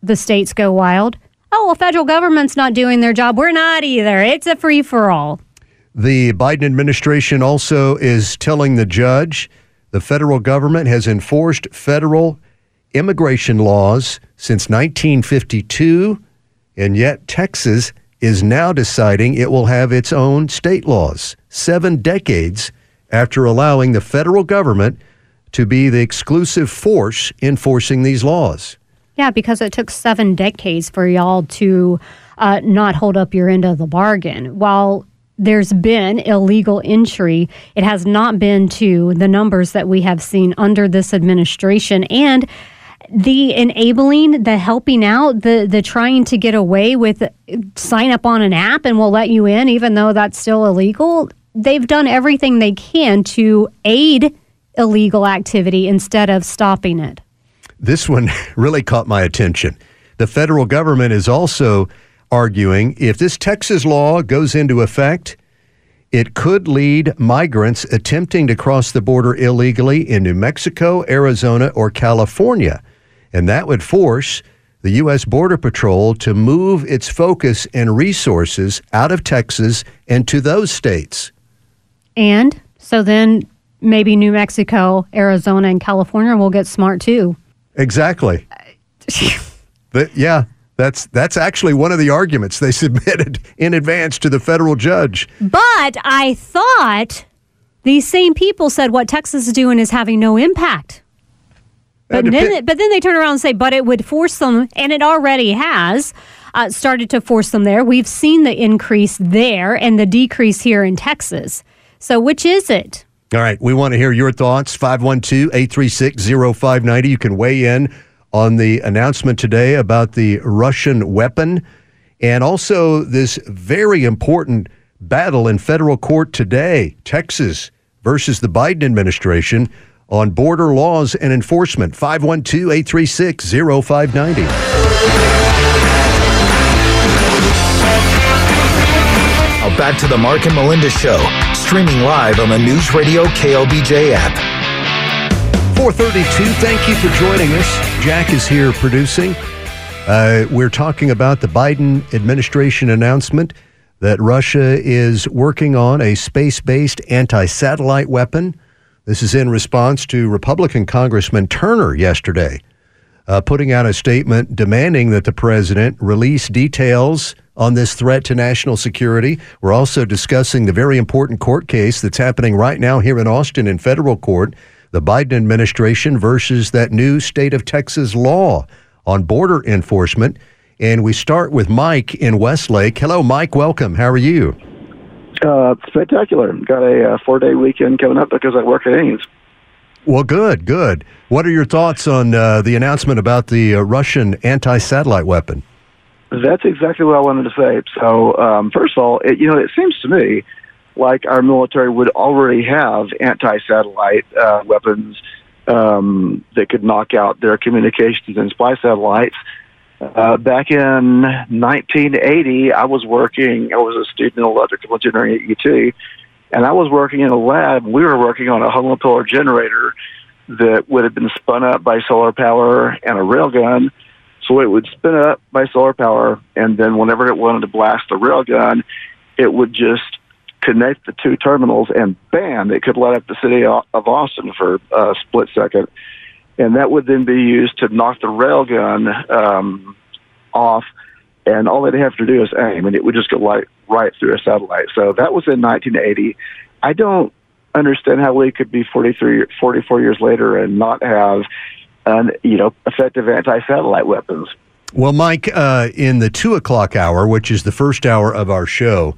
the 0.00 0.14
states 0.14 0.52
go 0.52 0.72
wild? 0.72 1.18
Oh, 1.52 1.66
well, 1.66 1.74
federal 1.74 2.04
government's 2.04 2.56
not 2.56 2.74
doing 2.74 3.00
their 3.00 3.12
job. 3.12 3.38
We're 3.38 3.52
not 3.52 3.84
either. 3.84 4.18
It's 4.18 4.46
a 4.46 4.56
free 4.56 4.82
for 4.82 5.10
all. 5.10 5.40
The 5.94 6.32
Biden 6.32 6.64
administration 6.64 7.42
also 7.42 7.96
is 7.96 8.36
telling 8.38 8.76
the 8.76 8.86
judge 8.86 9.50
the 9.90 10.00
federal 10.00 10.40
government 10.40 10.88
has 10.88 11.06
enforced 11.06 11.68
federal 11.70 12.40
immigration 12.94 13.58
laws 13.58 14.18
since 14.36 14.68
1952, 14.68 16.18
and 16.76 16.96
yet 16.96 17.28
Texas 17.28 17.92
is 18.20 18.42
now 18.42 18.72
deciding 18.72 19.34
it 19.34 19.50
will 19.50 19.66
have 19.66 19.92
its 19.92 20.12
own 20.12 20.48
state 20.48 20.86
laws, 20.86 21.36
seven 21.50 22.00
decades 22.00 22.72
after 23.10 23.44
allowing 23.44 23.92
the 23.92 24.00
federal 24.00 24.44
government 24.44 24.98
to 25.52 25.66
be 25.66 25.90
the 25.90 26.00
exclusive 26.00 26.70
force 26.70 27.32
enforcing 27.42 28.02
these 28.02 28.24
laws. 28.24 28.78
Yeah, 29.16 29.30
because 29.30 29.60
it 29.60 29.72
took 29.72 29.90
seven 29.90 30.34
decades 30.34 30.88
for 30.88 31.06
y'all 31.06 31.42
to 31.44 32.00
uh, 32.38 32.60
not 32.64 32.94
hold 32.94 33.16
up 33.16 33.34
your 33.34 33.48
end 33.48 33.64
of 33.64 33.78
the 33.78 33.86
bargain. 33.86 34.58
While 34.58 35.06
there's 35.38 35.72
been 35.72 36.18
illegal 36.20 36.80
entry, 36.84 37.48
it 37.74 37.84
has 37.84 38.06
not 38.06 38.38
been 38.38 38.68
to 38.68 39.12
the 39.14 39.28
numbers 39.28 39.72
that 39.72 39.88
we 39.88 40.02
have 40.02 40.22
seen 40.22 40.54
under 40.56 40.88
this 40.88 41.12
administration. 41.12 42.04
And 42.04 42.48
the 43.10 43.54
enabling, 43.54 44.44
the 44.44 44.56
helping 44.56 45.04
out, 45.04 45.42
the 45.42 45.66
the 45.68 45.82
trying 45.82 46.24
to 46.26 46.38
get 46.38 46.54
away 46.54 46.96
with 46.96 47.22
sign 47.76 48.10
up 48.10 48.24
on 48.24 48.40
an 48.40 48.52
app 48.52 48.86
and 48.86 48.98
we'll 48.98 49.10
let 49.10 49.28
you 49.28 49.46
in, 49.46 49.68
even 49.68 49.94
though 49.94 50.12
that's 50.12 50.38
still 50.38 50.64
illegal. 50.64 51.28
They've 51.54 51.86
done 51.86 52.06
everything 52.06 52.58
they 52.58 52.72
can 52.72 53.24
to 53.24 53.68
aid 53.84 54.38
illegal 54.78 55.26
activity 55.26 55.86
instead 55.88 56.30
of 56.30 56.44
stopping 56.44 56.98
it. 56.98 57.20
This 57.82 58.08
one 58.08 58.30
really 58.56 58.82
caught 58.82 59.06
my 59.06 59.22
attention. 59.22 59.76
The 60.18 60.26
federal 60.26 60.64
government 60.64 61.12
is 61.12 61.28
also 61.28 61.88
arguing 62.30 62.94
if 62.98 63.18
this 63.18 63.36
Texas 63.36 63.84
law 63.84 64.22
goes 64.22 64.54
into 64.54 64.80
effect, 64.80 65.36
it 66.12 66.34
could 66.34 66.68
lead 66.68 67.18
migrants 67.18 67.84
attempting 67.84 68.46
to 68.46 68.54
cross 68.54 68.92
the 68.92 69.02
border 69.02 69.34
illegally 69.34 70.08
in 70.08 70.22
New 70.22 70.34
Mexico, 70.34 71.04
Arizona, 71.08 71.68
or 71.74 71.90
California. 71.90 72.82
And 73.32 73.48
that 73.48 73.66
would 73.66 73.82
force 73.82 74.42
the 74.82 74.90
U.S. 74.90 75.24
Border 75.24 75.56
Patrol 75.56 76.14
to 76.16 76.34
move 76.34 76.84
its 76.84 77.08
focus 77.08 77.66
and 77.72 77.96
resources 77.96 78.82
out 78.92 79.10
of 79.10 79.24
Texas 79.24 79.84
and 80.08 80.28
to 80.28 80.40
those 80.40 80.70
states. 80.70 81.32
And 82.16 82.60
so 82.78 83.02
then 83.02 83.42
maybe 83.80 84.16
New 84.16 84.32
Mexico, 84.32 85.06
Arizona, 85.14 85.68
and 85.68 85.80
California 85.80 86.36
will 86.36 86.50
get 86.50 86.66
smart 86.66 87.00
too. 87.00 87.36
Exactly. 87.76 88.46
but 89.90 90.16
yeah, 90.16 90.44
that's 90.76 91.06
that's 91.06 91.36
actually 91.36 91.74
one 91.74 91.92
of 91.92 91.98
the 91.98 92.10
arguments 92.10 92.58
they 92.58 92.70
submitted 92.72 93.38
in 93.56 93.74
advance 93.74 94.18
to 94.20 94.30
the 94.30 94.40
federal 94.40 94.74
judge. 94.74 95.28
But 95.40 95.96
I 96.04 96.34
thought 96.38 97.24
these 97.82 98.06
same 98.06 98.34
people 98.34 98.70
said 98.70 98.90
what 98.90 99.08
Texas 99.08 99.46
is 99.46 99.52
doing 99.52 99.78
is 99.78 99.90
having 99.90 100.20
no 100.20 100.36
impact. 100.36 101.02
But 102.08 102.30
then, 102.30 102.64
but 102.66 102.76
then 102.76 102.90
they 102.90 103.00
turn 103.00 103.16
around 103.16 103.30
and 103.30 103.40
say, 103.40 103.54
but 103.54 103.72
it 103.72 103.86
would 103.86 104.04
force 104.04 104.38
them, 104.38 104.68
and 104.76 104.92
it 104.92 105.00
already 105.00 105.52
has 105.52 106.12
uh, 106.52 106.68
started 106.68 107.08
to 107.10 107.22
force 107.22 107.50
them 107.50 107.64
there. 107.64 107.84
We've 107.84 108.06
seen 108.06 108.44
the 108.44 108.54
increase 108.54 109.16
there 109.18 109.74
and 109.74 109.98
the 109.98 110.04
decrease 110.04 110.60
here 110.60 110.84
in 110.84 110.96
Texas. 110.96 111.64
So, 111.98 112.20
which 112.20 112.44
is 112.44 112.68
it? 112.68 113.06
All 113.34 113.40
right, 113.40 113.58
we 113.62 113.72
want 113.72 113.92
to 113.92 113.98
hear 113.98 114.12
your 114.12 114.30
thoughts. 114.30 114.76
512 114.76 115.48
836 115.54 116.26
0590. 116.26 117.08
You 117.08 117.16
can 117.16 117.38
weigh 117.38 117.64
in 117.64 117.90
on 118.30 118.56
the 118.56 118.80
announcement 118.80 119.38
today 119.38 119.76
about 119.76 120.12
the 120.12 120.38
Russian 120.40 121.14
weapon 121.14 121.66
and 122.20 122.44
also 122.44 123.02
this 123.02 123.38
very 123.46 124.04
important 124.04 124.68
battle 125.00 125.48
in 125.48 125.56
federal 125.56 125.96
court 125.96 126.34
today 126.34 126.94
Texas 127.04 127.70
versus 128.02 128.40
the 128.40 128.48
Biden 128.48 128.84
administration 128.84 129.70
on 130.10 130.28
border 130.32 130.74
laws 130.74 131.14
and 131.14 131.32
enforcement. 131.32 131.96
512 131.96 132.70
836 132.70 133.50
0590. 133.50 134.42
Now 139.62 139.78
back 139.78 139.98
to 140.00 140.06
the 140.06 140.18
Mark 140.18 140.44
and 140.44 140.54
Melinda 140.54 140.90
Show 140.90 141.41
streaming 141.72 142.02
live 142.02 142.38
on 142.38 142.50
the 142.50 142.58
News 142.58 142.92
Radio 142.92 143.24
KLBJ 143.24 144.12
app. 144.12 144.36
432, 145.74 146.44
thank 146.60 146.86
you 146.86 146.94
for 146.96 147.08
joining 147.16 147.50
us. 147.54 147.66
Jack 148.04 148.30
is 148.30 148.46
here 148.46 148.72
producing. 148.72 149.34
Uh, 150.06 150.44
we're 150.50 150.68
talking 150.68 151.12
about 151.12 151.40
the 151.40 151.46
Biden 151.46 152.02
administration 152.12 152.90
announcement 152.90 153.54
that 154.00 154.20
Russia 154.20 154.78
is 154.82 155.26
working 155.30 155.74
on 155.74 156.02
a 156.02 156.14
space 156.14 156.60
based 156.60 157.00
anti 157.08 157.46
satellite 157.46 158.10
weapon. 158.10 158.54
This 159.06 159.22
is 159.22 159.34
in 159.34 159.48
response 159.48 160.04
to 160.08 160.28
Republican 160.28 160.84
Congressman 160.84 161.46
Turner 161.46 161.94
yesterday 161.94 162.60
uh, 163.28 163.40
putting 163.40 163.72
out 163.72 163.86
a 163.86 163.94
statement 163.94 164.54
demanding 164.54 165.08
that 165.08 165.24
the 165.24 165.32
president 165.32 165.96
release 166.02 166.48
details 166.48 167.34
on 167.56 167.74
this 167.74 167.94
threat 167.94 168.24
to 168.24 168.34
national 168.34 168.76
security. 168.76 169.38
We're 169.60 169.72
also 169.72 170.04
discussing 170.04 170.66
the 170.66 170.72
very 170.72 170.98
important 170.98 171.40
court 171.40 171.68
case 171.68 172.00
that's 172.00 172.18
happening 172.18 172.54
right 172.56 172.80
now 172.80 173.00
here 173.00 173.18
in 173.18 173.26
Austin 173.26 173.66
in 173.66 173.78
federal 173.78 174.16
court 174.16 174.54
the 174.92 175.02
Biden 175.02 175.32
administration 175.32 176.18
versus 176.18 176.70
that 176.70 176.92
new 176.92 177.18
state 177.18 177.54
of 177.54 177.64
Texas 177.64 178.14
law 178.14 178.66
on 179.06 179.24
border 179.24 179.64
enforcement. 179.64 180.38
And 180.78 181.02
we 181.02 181.12
start 181.12 181.50
with 181.50 181.68
Mike 181.68 182.14
in 182.14 182.38
Westlake. 182.38 182.98
Hello, 182.98 183.22
Mike. 183.22 183.54
Welcome. 183.54 183.94
How 183.94 184.08
are 184.10 184.18
you? 184.18 184.54
Uh, 185.44 185.74
spectacular. 185.86 186.52
Got 186.52 186.82
a 186.82 187.14
uh, 187.14 187.18
four 187.24 187.38
day 187.38 187.54
weekend 187.54 188.00
coming 188.00 188.18
up 188.18 188.30
because 188.30 188.54
I 188.54 188.62
work 188.62 188.86
at 188.86 188.96
Ames. 188.96 189.22
Well, 190.04 190.24
good, 190.24 190.66
good. 190.66 191.04
What 191.28 191.46
are 191.46 191.50
your 191.50 191.64
thoughts 191.64 192.06
on 192.06 192.34
uh, 192.34 192.60
the 192.62 192.76
announcement 192.76 193.18
about 193.18 193.46
the 193.46 193.76
uh, 193.76 193.80
Russian 193.80 194.34
anti 194.42 194.78
satellite 194.78 195.26
weapon? 195.26 195.62
That's 196.40 196.64
exactly 196.64 197.04
what 197.04 197.16
I 197.16 197.20
wanted 197.20 197.44
to 197.44 197.50
say. 197.50 197.82
So, 198.00 198.36
um, 198.38 198.70
first 198.70 198.96
of 198.96 199.04
all, 199.04 199.18
it, 199.20 199.38
you 199.38 199.48
know, 199.48 199.58
it 199.58 199.70
seems 199.76 199.98
to 200.00 200.08
me 200.08 200.44
like 200.96 201.26
our 201.26 201.42
military 201.42 201.90
would 201.90 202.08
already 202.10 202.64
have 202.64 203.08
anti-satellite 203.20 204.24
uh, 204.34 204.62
weapons 204.64 205.20
um, 205.66 206.44
that 206.56 206.70
could 206.70 206.82
knock 206.82 207.12
out 207.12 207.40
their 207.40 207.58
communications 207.58 208.36
and 208.36 208.50
spy 208.50 208.76
satellites. 208.76 209.36
Uh, 210.00 210.38
back 210.38 210.70
in 210.70 211.22
1980, 211.22 212.72
I 212.72 212.86
was 212.86 213.04
working. 213.04 213.72
I 213.72 213.76
was 213.76 214.06
a 214.06 214.10
student 214.12 214.38
in 214.38 214.44
electrical 214.44 214.94
engineering 214.94 215.50
at 215.50 215.66
UT, 215.66 215.94
and 216.50 216.64
I 216.64 216.72
was 216.72 216.90
working 216.90 217.20
in 217.20 217.28
a 217.28 217.38
lab. 217.38 217.84
We 217.84 218.02
were 218.02 218.18
working 218.18 218.48
on 218.48 218.62
a 218.62 218.70
homopolar 218.70 219.26
generator 219.26 219.94
that 220.48 220.88
would 220.88 221.04
have 221.04 221.14
been 221.14 221.30
spun 221.36 221.62
up 221.62 221.84
by 221.84 222.00
solar 222.08 222.32
power 222.32 222.90
and 223.02 223.18
a 223.18 223.22
railgun 223.22 223.90
so 224.46 224.60
it 224.60 224.66
would 224.66 224.86
spin 224.92 225.14
up 225.14 225.40
by 225.52 225.66
solar 225.66 225.92
power, 225.92 226.40
and 226.56 226.76
then 226.76 226.98
whenever 226.98 227.28
it 227.28 227.36
wanted 227.36 227.60
to 227.60 227.66
blast 227.68 228.04
the 228.08 228.16
railgun, 228.16 228.82
it 229.38 229.52
would 229.52 229.72
just 229.72 230.18
connect 230.60 231.06
the 231.06 231.14
two 231.22 231.36
terminals, 231.36 231.88
and 231.94 232.16
bam, 232.30 232.70
it 232.70 232.82
could 232.82 232.96
light 232.96 233.16
up 233.16 233.26
the 233.26 233.36
city 233.42 233.64
of 233.64 233.84
Austin 234.08 234.52
for 234.56 234.80
a 234.92 235.14
split 235.20 235.48
second. 235.54 235.88
And 236.58 236.76
that 236.76 236.90
would 236.90 237.06
then 237.06 237.24
be 237.24 237.40
used 237.40 237.78
to 237.78 237.88
knock 237.88 238.20
the 238.20 238.28
railgun 238.28 239.30
um, 239.30 239.96
off, 240.52 240.84
and 241.46 241.68
all 241.68 241.82
they'd 241.82 241.94
have 241.94 242.16
to 242.16 242.26
do 242.26 242.42
is 242.42 242.50
aim, 242.56 242.86
and 242.86 242.94
it 242.94 243.04
would 243.04 243.14
just 243.14 243.30
go 243.30 243.38
light 243.38 243.64
right 243.88 244.12
through 244.18 244.34
a 244.34 244.38
satellite. 244.38 244.86
So 244.94 245.12
that 245.16 245.32
was 245.32 245.44
in 245.46 245.60
1980. 245.60 246.36
I 246.82 246.92
don't 246.92 247.32
understand 247.74 248.20
how 248.20 248.32
we 248.34 248.52
could 248.52 248.70
be 248.70 248.84
43, 248.84 249.46
44 249.58 250.00
years 250.00 250.18
later 250.20 250.56
and 250.58 250.78
not 250.78 251.02
have, 251.02 251.42
an, 252.06 252.32
you 252.42 252.56
know, 252.56 252.74
effective 252.86 253.28
anti-satellite 253.28 254.06
weapons. 254.06 254.48
Well, 254.92 255.12
Mike, 255.12 255.48
uh, 255.54 255.88
in 255.94 256.18
the 256.18 256.28
two 256.28 256.54
o'clock 256.54 256.96
hour, 256.96 257.26
which 257.26 257.50
is 257.50 257.62
the 257.62 257.72
first 257.72 258.04
hour 258.04 258.34
of 258.34 258.50
our 258.50 258.66
show, 258.66 259.16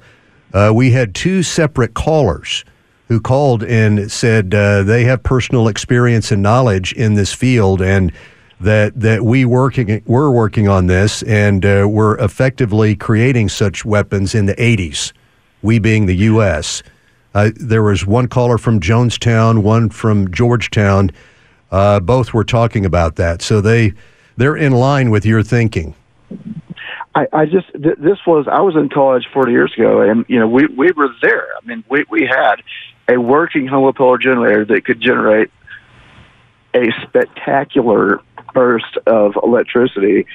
uh, 0.53 0.71
we 0.73 0.91
had 0.91 1.13
two 1.13 1.43
separate 1.43 1.93
callers 1.93 2.63
who 3.07 3.19
called 3.19 3.63
and 3.63 4.09
said 4.11 4.53
uh, 4.55 4.83
they 4.83 5.03
have 5.03 5.21
personal 5.21 5.67
experience 5.67 6.31
and 6.31 6.41
knowledge 6.41 6.93
in 6.93 7.15
this 7.15 7.33
field, 7.33 7.81
and 7.81 8.11
that 8.59 8.99
that 8.99 9.23
we 9.23 9.43
working 9.45 10.01
we're 10.05 10.31
working 10.31 10.67
on 10.67 10.87
this, 10.87 11.23
and 11.23 11.65
uh, 11.65 11.85
we're 11.89 12.17
effectively 12.19 12.95
creating 12.95 13.49
such 13.49 13.83
weapons 13.85 14.33
in 14.33 14.45
the 14.45 14.55
80s. 14.55 15.11
We 15.61 15.77
being 15.79 16.05
the 16.05 16.15
U.S. 16.15 16.83
Uh, 17.33 17.51
there 17.55 17.83
was 17.83 18.05
one 18.05 18.27
caller 18.27 18.57
from 18.57 18.79
Jonestown, 18.79 19.61
one 19.61 19.89
from 19.89 20.31
Georgetown. 20.31 21.11
Uh, 21.71 21.99
both 21.99 22.33
were 22.33 22.43
talking 22.43 22.85
about 22.85 23.15
that, 23.15 23.41
so 23.41 23.61
they 23.61 23.93
they're 24.37 24.55
in 24.55 24.71
line 24.71 25.09
with 25.09 25.25
your 25.25 25.43
thinking. 25.43 25.95
I, 27.13 27.27
I 27.31 27.45
just 27.45 27.71
th- 27.73 27.97
this 27.97 28.19
was 28.27 28.47
I 28.51 28.61
was 28.61 28.75
in 28.75 28.89
college 28.89 29.25
40 29.33 29.51
years 29.51 29.73
ago, 29.75 30.01
and 30.01 30.25
you 30.27 30.39
know 30.39 30.47
we 30.47 30.67
we 30.67 30.91
were 30.91 31.09
there. 31.21 31.47
I 31.55 31.65
mean, 31.65 31.83
we 31.89 32.05
we 32.09 32.27
had 32.29 32.57
a 33.07 33.17
working 33.17 33.67
homopolar 33.67 34.21
generator 34.21 34.65
that 34.65 34.85
could 34.85 34.99
generate 34.99 35.49
a 36.73 36.91
spectacular 37.03 38.21
burst 38.53 38.97
of 39.07 39.33
electricity, 39.41 40.25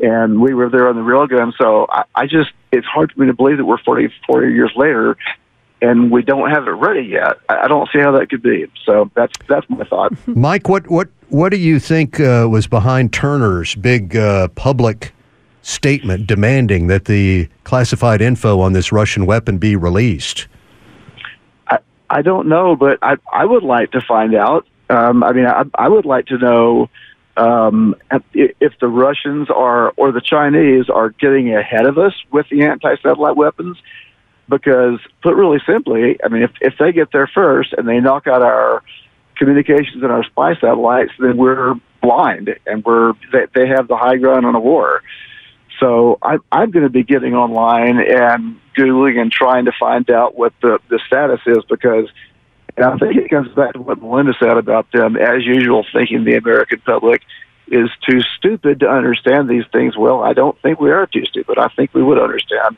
and 0.00 0.40
we 0.40 0.54
were 0.54 0.70
there 0.70 0.88
on 0.88 0.96
the 0.96 1.02
railgun. 1.02 1.52
So 1.60 1.86
I, 1.90 2.04
I 2.14 2.26
just 2.26 2.50
it's 2.72 2.86
hard 2.86 3.12
for 3.12 3.20
me 3.20 3.26
to 3.26 3.34
believe 3.34 3.58
that 3.58 3.64
we're 3.64 3.78
40 3.78 4.12
40 4.26 4.52
years 4.52 4.72
later 4.76 5.16
and 5.82 6.10
we 6.10 6.22
don't 6.22 6.50
have 6.50 6.66
it 6.66 6.72
ready 6.72 7.02
yet. 7.02 7.38
I 7.48 7.68
don't 7.68 7.88
see 7.92 7.98
how 7.98 8.12
that 8.12 8.28
could 8.28 8.42
be. 8.42 8.66
So 8.84 9.10
that's 9.14 9.32
that's 9.48 9.68
my 9.68 9.84
thought. 9.84 10.12
Mike, 10.26 10.68
what 10.68 10.88
what 10.88 11.08
what 11.28 11.50
do 11.50 11.58
you 11.58 11.78
think 11.78 12.20
uh, 12.20 12.46
was 12.50 12.66
behind 12.66 13.12
Turner's 13.12 13.74
big 13.74 14.16
uh, 14.16 14.48
public 14.48 15.12
statement 15.62 16.26
demanding 16.26 16.86
that 16.88 17.04
the 17.04 17.48
classified 17.64 18.20
info 18.20 18.60
on 18.60 18.72
this 18.72 18.92
Russian 18.92 19.26
weapon 19.26 19.58
be 19.58 19.76
released? 19.76 20.48
I, 21.68 21.78
I 22.08 22.22
don't 22.22 22.48
know, 22.48 22.76
but 22.76 22.98
I, 23.02 23.16
I 23.32 23.44
would 23.44 23.62
like 23.62 23.92
to 23.92 24.00
find 24.00 24.34
out. 24.34 24.66
Um, 24.88 25.22
I 25.22 25.32
mean, 25.32 25.46
I, 25.46 25.64
I 25.74 25.88
would 25.88 26.04
like 26.04 26.26
to 26.26 26.38
know 26.38 26.90
um, 27.36 27.94
if 28.34 28.72
the 28.80 28.88
Russians 28.88 29.48
are 29.50 29.92
or 29.96 30.12
the 30.12 30.20
Chinese 30.20 30.90
are 30.90 31.10
getting 31.10 31.54
ahead 31.54 31.86
of 31.86 31.96
us 31.98 32.14
with 32.32 32.46
the 32.50 32.62
anti-satellite 32.62 33.36
weapons. 33.36 33.78
Because, 34.50 34.98
put 35.22 35.34
really 35.34 35.60
simply, 35.66 36.18
I 36.22 36.28
mean, 36.28 36.42
if 36.42 36.50
if 36.60 36.74
they 36.78 36.92
get 36.92 37.12
there 37.12 37.26
first 37.26 37.72
and 37.72 37.88
they 37.88 38.00
knock 38.00 38.26
out 38.26 38.42
our 38.42 38.82
communications 39.36 40.02
and 40.02 40.12
our 40.12 40.24
spy 40.24 40.54
satellites, 40.56 41.12
then 41.18 41.38
we're 41.38 41.74
blind 42.02 42.50
and 42.66 42.84
we're 42.84 43.14
they, 43.32 43.46
they 43.54 43.66
have 43.68 43.88
the 43.88 43.96
high 43.96 44.16
ground 44.16 44.44
on 44.44 44.54
a 44.54 44.60
war. 44.60 45.02
So 45.78 46.18
I, 46.20 46.36
I'm 46.52 46.70
going 46.70 46.82
to 46.82 46.90
be 46.90 47.04
getting 47.04 47.34
online 47.34 47.98
and 47.98 48.60
googling 48.76 49.18
and 49.18 49.32
trying 49.32 49.64
to 49.64 49.72
find 49.80 50.10
out 50.10 50.36
what 50.36 50.52
the 50.60 50.78
the 50.90 51.00
status 51.06 51.40
is 51.46 51.64
because. 51.68 52.08
And 52.76 52.86
I 52.86 52.96
think 52.98 53.16
it 53.16 53.28
comes 53.28 53.52
back 53.54 53.72
to 53.72 53.80
what 53.80 54.00
Melinda 54.00 54.32
said 54.38 54.56
about 54.56 54.90
them, 54.92 55.16
as 55.16 55.44
usual, 55.44 55.84
thinking 55.92 56.24
the 56.24 56.36
American 56.36 56.80
public 56.80 57.20
is 57.70 57.88
too 58.08 58.20
stupid 58.36 58.80
to 58.80 58.88
understand 58.88 59.48
these 59.48 59.64
things. 59.72 59.96
Well, 59.96 60.22
I 60.22 60.32
don't 60.32 60.60
think 60.62 60.80
we 60.80 60.90
are 60.90 61.06
too 61.06 61.24
stupid. 61.26 61.58
I 61.58 61.68
think 61.68 61.94
we 61.94 62.02
would 62.02 62.18
understand, 62.18 62.76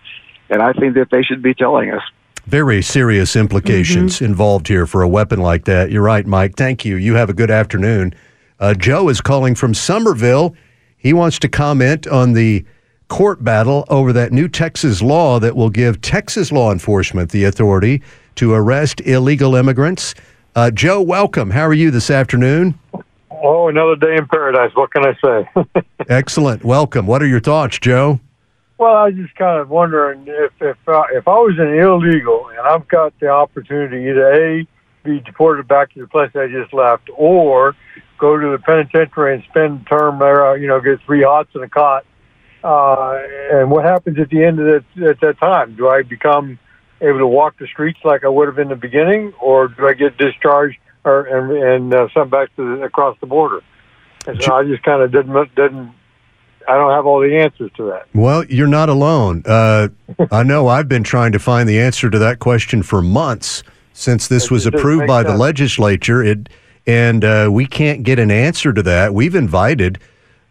and 0.52 0.62
I 0.62 0.72
think 0.74 0.94
that 0.94 1.08
they 1.10 1.22
should 1.22 1.42
be 1.42 1.54
telling 1.54 1.90
us. 1.90 2.02
Very 2.44 2.82
serious 2.82 3.36
implications 3.36 4.16
mm-hmm. 4.16 4.26
involved 4.26 4.68
here 4.68 4.86
for 4.86 5.02
a 5.02 5.08
weapon 5.08 5.40
like 5.40 5.64
that. 5.64 5.90
You're 5.90 6.02
right, 6.02 6.26
Mike. 6.26 6.56
Thank 6.56 6.84
you. 6.84 6.96
You 6.96 7.14
have 7.14 7.30
a 7.30 7.34
good 7.34 7.50
afternoon. 7.50 8.14
Uh, 8.60 8.74
Joe 8.74 9.08
is 9.08 9.20
calling 9.20 9.54
from 9.54 9.74
Somerville. 9.74 10.54
He 10.98 11.12
wants 11.12 11.38
to 11.40 11.48
comment 11.48 12.06
on 12.06 12.34
the 12.34 12.64
court 13.08 13.42
battle 13.42 13.84
over 13.88 14.12
that 14.12 14.32
new 14.32 14.48
Texas 14.48 15.00
law 15.00 15.40
that 15.40 15.56
will 15.56 15.70
give 15.70 16.00
Texas 16.00 16.52
law 16.52 16.70
enforcement 16.70 17.30
the 17.30 17.44
authority 17.44 18.02
to 18.36 18.52
arrest 18.52 19.00
illegal 19.02 19.54
immigrants. 19.54 20.14
Uh, 20.54 20.70
Joe, 20.70 21.00
welcome. 21.00 21.50
How 21.50 21.66
are 21.66 21.74
you 21.74 21.90
this 21.90 22.10
afternoon? 22.10 22.78
Oh, 23.30 23.68
another 23.68 23.96
day 23.96 24.16
in 24.16 24.26
paradise. 24.26 24.70
What 24.74 24.92
can 24.92 25.04
I 25.06 25.16
say? 25.24 25.82
Excellent. 26.08 26.64
Welcome. 26.64 27.06
What 27.06 27.22
are 27.22 27.26
your 27.26 27.40
thoughts, 27.40 27.78
Joe? 27.78 28.20
Well, 28.82 28.96
I 28.96 29.04
was 29.04 29.14
just 29.14 29.36
kind 29.36 29.60
of 29.60 29.70
wondering 29.70 30.24
if 30.26 30.52
if 30.60 30.76
uh, 30.88 31.04
if 31.12 31.28
I 31.28 31.34
was 31.34 31.56
an 31.58 31.78
illegal 31.78 32.48
and 32.48 32.58
I've 32.58 32.88
got 32.88 33.18
the 33.20 33.28
opportunity 33.28 34.10
either 34.10 34.32
a 34.32 34.66
be 35.04 35.20
deported 35.20 35.68
back 35.68 35.92
to 35.94 36.00
the 36.00 36.08
place 36.08 36.30
I 36.34 36.48
just 36.48 36.72
left, 36.74 37.08
or 37.16 37.76
go 38.18 38.36
to 38.36 38.50
the 38.50 38.58
penitentiary 38.58 39.34
and 39.34 39.44
spend 39.50 39.86
term 39.86 40.18
there, 40.18 40.50
uh, 40.50 40.54
you 40.54 40.66
know, 40.66 40.80
get 40.80 41.00
three 41.06 41.22
hots 41.22 41.50
and 41.54 41.62
a 41.62 41.68
cot 41.68 42.04
uh, 42.64 43.18
and 43.52 43.70
what 43.70 43.84
happens 43.84 44.18
at 44.18 44.30
the 44.30 44.42
end 44.44 44.60
of 44.60 44.66
that 44.66 45.10
at 45.10 45.20
that 45.20 45.38
time? 45.38 45.74
Do 45.76 45.88
I 45.88 46.02
become 46.02 46.58
able 47.00 47.18
to 47.18 47.26
walk 47.26 47.58
the 47.58 47.66
streets 47.66 47.98
like 48.04 48.24
I 48.24 48.28
would 48.28 48.48
have 48.48 48.58
in 48.58 48.68
the 48.68 48.76
beginning, 48.76 49.32
or 49.40 49.68
do 49.68 49.86
I 49.86 49.94
get 49.94 50.16
discharged 50.16 50.78
or 51.04 51.26
and, 51.26 51.52
and 51.52 51.94
uh, 51.94 52.08
sent 52.14 52.30
back 52.30 52.54
to 52.56 52.78
the, 52.78 52.82
across 52.84 53.16
the 53.20 53.26
border? 53.26 53.60
And 54.26 54.40
so 54.40 54.54
I 54.54 54.64
just 54.64 54.84
kind 54.84 55.02
of 55.02 55.10
didn't 55.10 55.34
didn't. 55.54 55.92
I 56.68 56.74
don't 56.74 56.92
have 56.92 57.06
all 57.06 57.20
the 57.20 57.36
answers 57.36 57.70
to 57.76 57.84
that. 57.86 58.06
Well, 58.14 58.44
you're 58.44 58.66
not 58.66 58.88
alone. 58.88 59.42
Uh, 59.46 59.88
I 60.30 60.42
know 60.42 60.68
I've 60.68 60.88
been 60.88 61.04
trying 61.04 61.32
to 61.32 61.38
find 61.38 61.68
the 61.68 61.80
answer 61.80 62.10
to 62.10 62.18
that 62.18 62.38
question 62.38 62.82
for 62.82 63.02
months 63.02 63.62
since 63.92 64.28
this 64.28 64.50
was 64.50 64.66
approved 64.66 65.06
by 65.06 65.22
sense. 65.22 65.32
the 65.32 65.38
legislature. 65.38 66.22
It 66.22 66.48
and 66.86 67.24
uh, 67.24 67.48
we 67.52 67.66
can't 67.66 68.02
get 68.02 68.18
an 68.18 68.30
answer 68.30 68.72
to 68.72 68.82
that. 68.82 69.14
We've 69.14 69.34
invited 69.34 69.98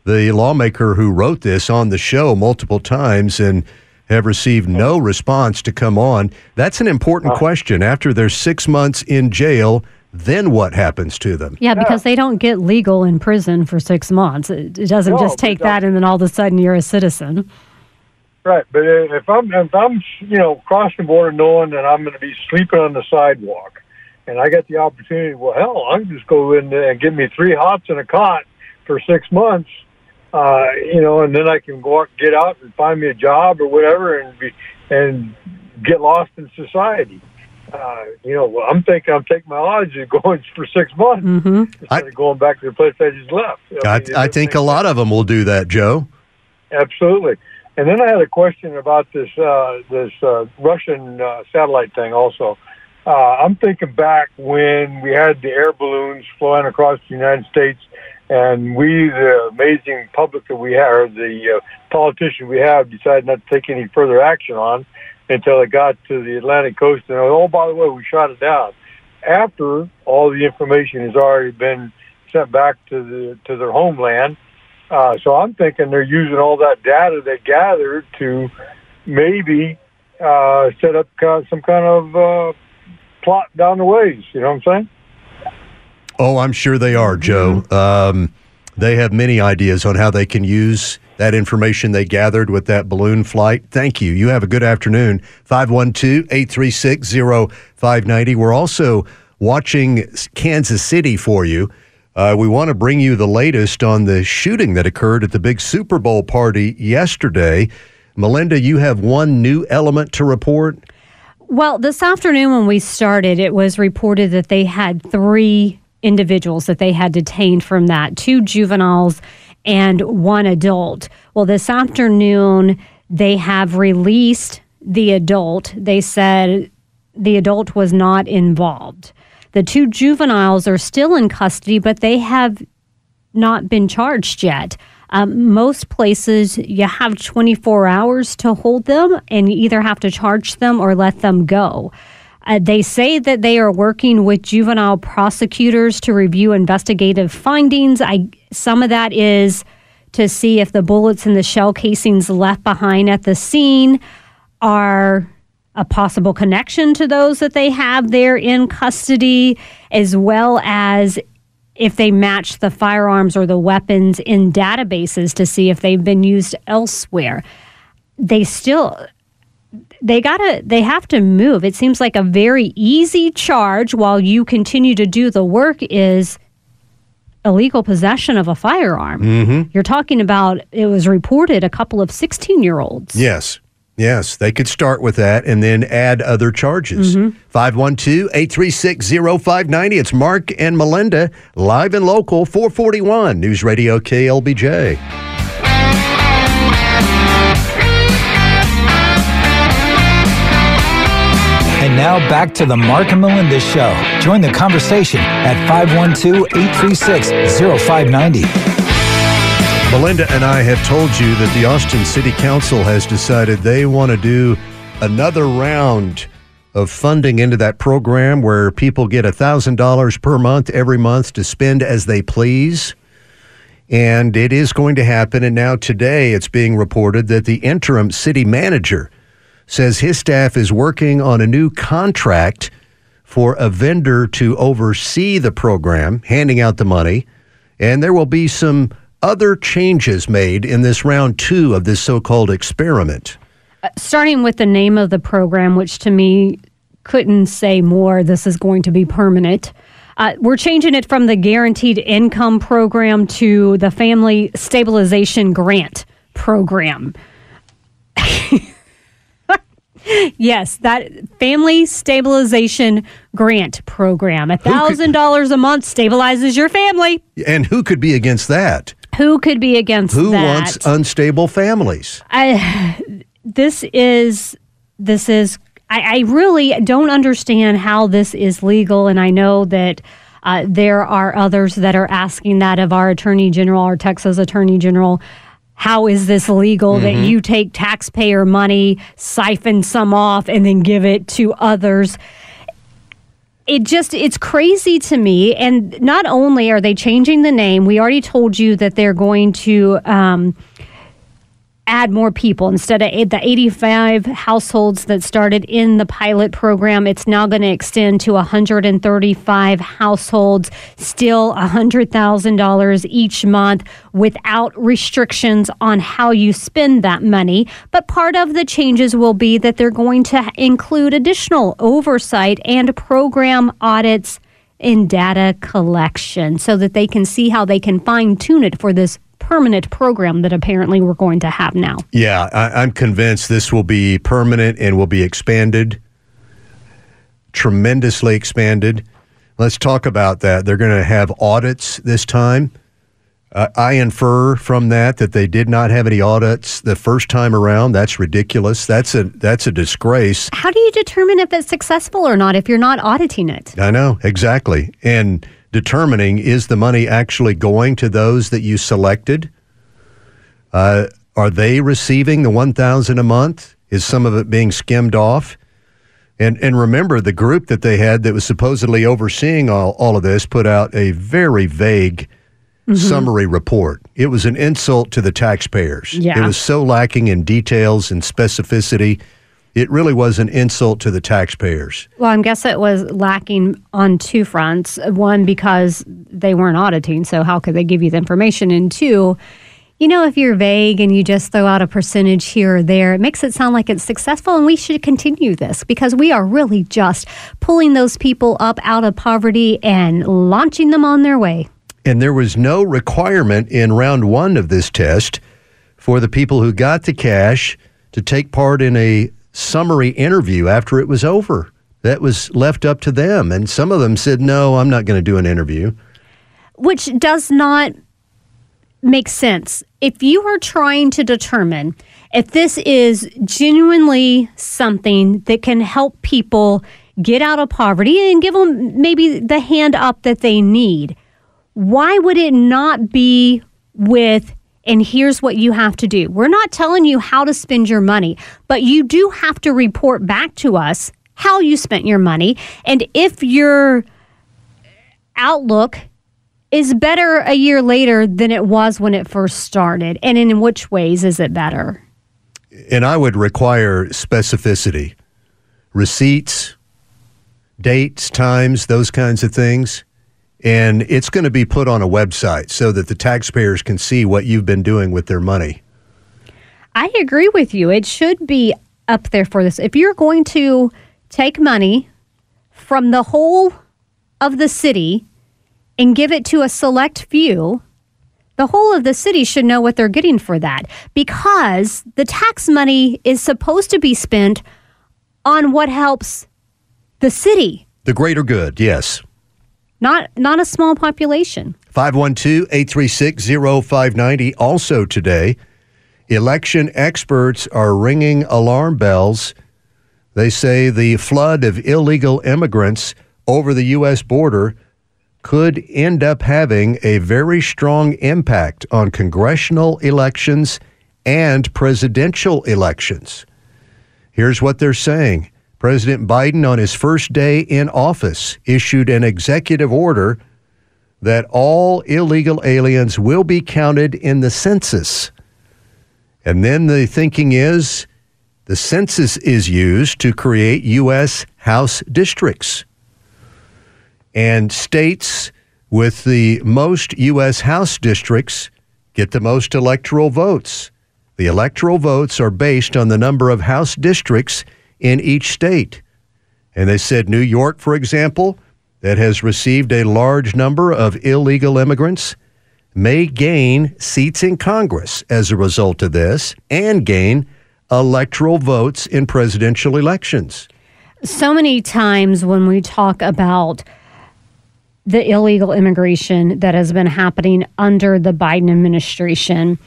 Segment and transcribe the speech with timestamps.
[0.05, 3.63] the lawmaker who wrote this on the show multiple times and
[4.05, 6.31] have received no response to come on.
[6.55, 7.83] That's an important question.
[7.83, 11.57] After they're six months in jail, then what happens to them?
[11.59, 14.49] Yeah, because they don't get legal in prison for six months.
[14.49, 16.81] It, it doesn't no, just take that and then all of a sudden you're a
[16.81, 17.49] citizen.
[18.43, 22.13] Right, but if I'm if I'm you know crossing the border knowing that I'm going
[22.13, 23.83] to be sleeping on the sidewalk,
[24.25, 27.27] and I get the opportunity, well, hell, I can just go in and get me
[27.35, 28.45] three hots and a cot
[28.87, 29.69] for six months
[30.33, 33.13] uh, you know, and then I can go out, get out and find me a
[33.13, 34.51] job or whatever, and be
[34.89, 35.35] and
[35.83, 37.21] get lost in society.
[37.73, 41.63] Uh, you know, I'm thinking I'm taking my odds of going for six months mm-hmm.
[41.81, 43.61] instead I, of going back to the place I just left.
[43.85, 46.07] I, mean, I, I think a lot of them will do that, Joe.
[46.71, 47.35] Absolutely.
[47.77, 52.13] And then I had a question about this uh, this uh, Russian uh, satellite thing.
[52.13, 52.57] Also,
[53.05, 57.79] uh, I'm thinking back when we had the air balloons flying across the United States
[58.31, 61.59] and we, the amazing public that we have, or the uh,
[61.91, 64.85] politician we have, decided not to take any further action on
[65.29, 67.03] until it got to the Atlantic coast.
[67.07, 68.73] And oh, by the way, we shot it down
[69.25, 71.91] after all the information has already been
[72.31, 74.37] sent back to the to their homeland.
[74.89, 78.49] Uh, so I'm thinking they're using all that data they gathered to
[79.05, 79.77] maybe
[80.19, 82.53] uh, set up some kind of uh,
[83.23, 84.23] plot down the ways.
[84.33, 84.89] You know what I'm saying?
[86.19, 87.63] Oh, I'm sure they are, Joe.
[87.69, 87.73] Mm-hmm.
[87.73, 88.33] Um,
[88.77, 92.89] they have many ideas on how they can use that information they gathered with that
[92.89, 93.63] balloon flight.
[93.69, 94.11] Thank you.
[94.11, 95.19] You have a good afternoon.
[95.43, 98.35] 512 836 0590.
[98.35, 99.05] We're also
[99.37, 101.69] watching Kansas City for you.
[102.15, 105.37] Uh, we want to bring you the latest on the shooting that occurred at the
[105.37, 107.69] big Super Bowl party yesterday.
[108.15, 110.79] Melinda, you have one new element to report.
[111.37, 116.79] Well, this afternoon when we started, it was reported that they had three individuals that
[116.79, 119.21] they had detained from that two juveniles
[119.65, 121.09] and one adult.
[121.33, 125.73] Well, this afternoon, they have released the adult.
[125.77, 126.71] They said
[127.15, 129.11] the adult was not involved.
[129.51, 132.61] The two juveniles are still in custody, but they have
[133.33, 134.77] not been charged yet.
[135.09, 140.11] Um, most places you have 24 hours to hold them, and you either have to
[140.11, 141.91] charge them or let them go.
[142.45, 148.01] Uh, they say that they are working with juvenile prosecutors to review investigative findings.
[148.01, 149.63] I some of that is
[150.13, 153.99] to see if the bullets and the shell casings left behind at the scene
[154.61, 155.29] are
[155.75, 159.57] a possible connection to those that they have there in custody,
[159.91, 161.17] as well as
[161.75, 166.23] if they match the firearms or the weapons in databases to see if they've been
[166.23, 167.43] used elsewhere.
[168.17, 169.07] They still
[170.01, 171.63] they gotta they have to move.
[171.63, 176.39] It seems like a very easy charge while you continue to do the work is
[177.45, 179.21] illegal possession of a firearm.
[179.21, 179.69] Mm-hmm.
[179.73, 183.59] you're talking about it was reported a couple of 16 year olds yes.
[183.97, 184.37] Yes.
[184.37, 187.15] They could start with that and then add other charges.
[187.15, 194.97] 512-836-0590 it's mark and melinda live and local 441 news radio klbj
[201.81, 203.91] And now back to the Mark and Melinda Show.
[204.21, 208.41] Join the conversation at 512 836 0590.
[209.89, 214.11] Melinda and I have told you that the Austin City Council has decided they want
[214.11, 214.55] to do
[215.01, 216.27] another round
[216.75, 221.81] of funding into that program where people get $1,000 per month every month to spend
[221.81, 222.93] as they please.
[223.89, 225.43] And it is going to happen.
[225.43, 229.09] And now today it's being reported that the interim city manager
[229.71, 232.71] says his staff is working on a new contract
[233.23, 237.25] for a vendor to oversee the program, handing out the money.
[237.79, 242.19] And there will be some other changes made in this round two of this so
[242.19, 243.37] called experiment.
[243.97, 246.59] starting with the name of the program, which to me
[247.05, 248.23] couldn't say more.
[248.23, 249.71] This is going to be permanent.
[250.17, 256.03] Uh, we're changing it from the guaranteed income program to the family stabilization grant
[256.33, 257.13] program.
[260.37, 261.09] yes, that
[261.39, 264.51] family stabilization grant program.
[264.51, 267.23] A thousand dollars a month stabilizes your family.
[267.47, 268.93] And who could be against that?
[269.17, 270.43] Who could be against Who that?
[270.43, 272.23] wants unstable families?
[272.31, 273.01] I,
[273.43, 274.57] this is
[274.97, 275.57] this is
[275.89, 280.01] I, I really don't understand how this is legal, and I know that
[280.43, 284.77] uh, there are others that are asking that of our attorney general, our Texas attorney
[284.77, 285.21] general.
[285.81, 291.05] How is this legal that you take taxpayer money, siphon some off, and then give
[291.05, 292.19] it to others?
[293.67, 297.99] it just it's crazy to me and not only are they changing the name we
[297.99, 300.55] already told you that they're going to um,
[301.91, 302.69] add more people.
[302.69, 307.67] Instead of the 85 households that started in the pilot program it's now going to
[307.67, 317.23] extend to 135 households still $100000 each month without restrictions on how you spend that
[317.23, 317.67] money.
[317.91, 322.95] But part of the changes will be that they're going to include additional oversight and
[322.95, 324.39] program audits
[324.79, 328.93] in data collection so that they can see how they can fine tune it for
[328.93, 329.19] this
[329.51, 331.97] permanent program that apparently we're going to have now.
[332.13, 336.01] Yeah, I, I'm convinced this will be permanent and will be expanded,
[337.51, 339.05] tremendously expanded.
[339.57, 340.63] Let's talk about that.
[340.63, 342.71] They're going to have audits this time.
[343.51, 347.53] Uh, I infer from that that they did not have any audits the first time
[347.53, 347.91] around.
[347.91, 348.85] That's ridiculous.
[348.85, 350.49] That's a that's a disgrace.
[350.53, 353.77] How do you determine if it's successful or not if you're not auditing it?
[353.77, 359.49] I know exactly, and determining is the money actually going to those that you selected.
[360.73, 363.75] Uh, are they receiving the one thousand a month?
[363.89, 365.57] Is some of it being skimmed off?
[366.39, 370.23] And and remember, the group that they had that was supposedly overseeing all, all of
[370.23, 372.27] this put out a very vague
[372.95, 374.01] summary report.
[374.15, 376.13] It was an insult to the taxpayers.
[376.13, 376.43] Yeah.
[376.43, 379.21] It was so lacking in details and specificity.
[379.73, 382.09] It really was an insult to the taxpayers.
[382.17, 384.99] Well, I guess it was lacking on two fronts.
[385.07, 388.69] One, because they weren't auditing, so how could they give you the information?
[388.71, 389.37] And two,
[390.01, 393.13] You know, if you're vague and you just throw out a percentage here or there,
[393.13, 396.43] it makes it sound like it's successful, and we should continue this because we are
[396.43, 397.27] really just
[397.59, 401.69] pulling those people up out of poverty and launching them on their way.
[402.03, 405.39] And there was no requirement in round one of this test
[405.97, 407.77] for the people who got the cash
[408.13, 411.71] to take part in a summary interview after it was over.
[412.01, 413.51] That was left up to them.
[413.51, 415.93] And some of them said, no, I'm not going to do an interview.
[416.75, 417.91] Which does not
[419.03, 419.83] make sense.
[419.99, 421.95] If you are trying to determine
[422.33, 426.83] if this is genuinely something that can help people
[427.21, 431.15] get out of poverty and give them maybe the hand up that they need,
[431.73, 433.61] why would it not be
[433.93, 434.55] with
[434.85, 436.29] and here's what you have to do.
[436.29, 440.25] We're not telling you how to spend your money, but you do have to report
[440.25, 444.03] back to us how you spent your money and if your
[445.35, 445.97] outlook
[446.71, 450.17] is better a year later than it was when it first started?
[450.23, 452.01] And in which ways is it better?
[452.89, 455.15] And I would require specificity,
[455.93, 456.77] receipts,
[457.79, 460.05] dates, times, those kinds of things.
[460.63, 464.25] And it's going to be put on a website so that the taxpayers can see
[464.25, 465.81] what you've been doing with their money.
[466.93, 467.89] I agree with you.
[467.89, 468.73] It should be
[469.07, 469.79] up there for this.
[469.79, 470.91] If you're going to
[471.29, 472.09] take money
[472.69, 473.73] from the whole
[474.39, 475.25] of the city
[475.97, 477.81] and give it to a select few,
[478.57, 480.83] the whole of the city should know what they're getting for that
[481.13, 484.61] because the tax money is supposed to be spent
[485.45, 486.47] on what helps
[487.19, 487.87] the city.
[488.03, 489.21] The greater good, yes.
[490.01, 491.77] Not not a small population.
[491.93, 495.55] 512-836-0590 also today
[496.27, 499.53] election experts are ringing alarm bells.
[500.33, 503.13] They say the flood of illegal immigrants
[503.47, 504.75] over the US border
[505.43, 510.79] could end up having a very strong impact on congressional elections
[511.25, 513.45] and presidential elections.
[514.31, 515.50] Here's what they're saying
[515.81, 520.37] President Biden, on his first day in office, issued an executive order
[521.23, 525.31] that all illegal aliens will be counted in the census.
[526.45, 528.05] And then the thinking is
[528.65, 531.47] the census is used to create U.S.
[531.55, 532.85] House districts
[534.35, 535.51] and states
[535.89, 537.61] with the most U.S.
[537.61, 538.69] House districts
[539.15, 540.91] get the most electoral votes.
[541.37, 544.63] The electoral votes are based on the number of House districts
[545.01, 546.01] in each state.
[546.73, 548.57] And they said New York, for example,
[549.01, 552.35] that has received a large number of illegal immigrants,
[552.93, 557.45] may gain seats in Congress as a result of this and gain
[557.91, 560.69] electoral votes in presidential elections.
[561.23, 563.83] So many times when we talk about
[565.05, 569.79] the illegal immigration that has been happening under the Biden administration,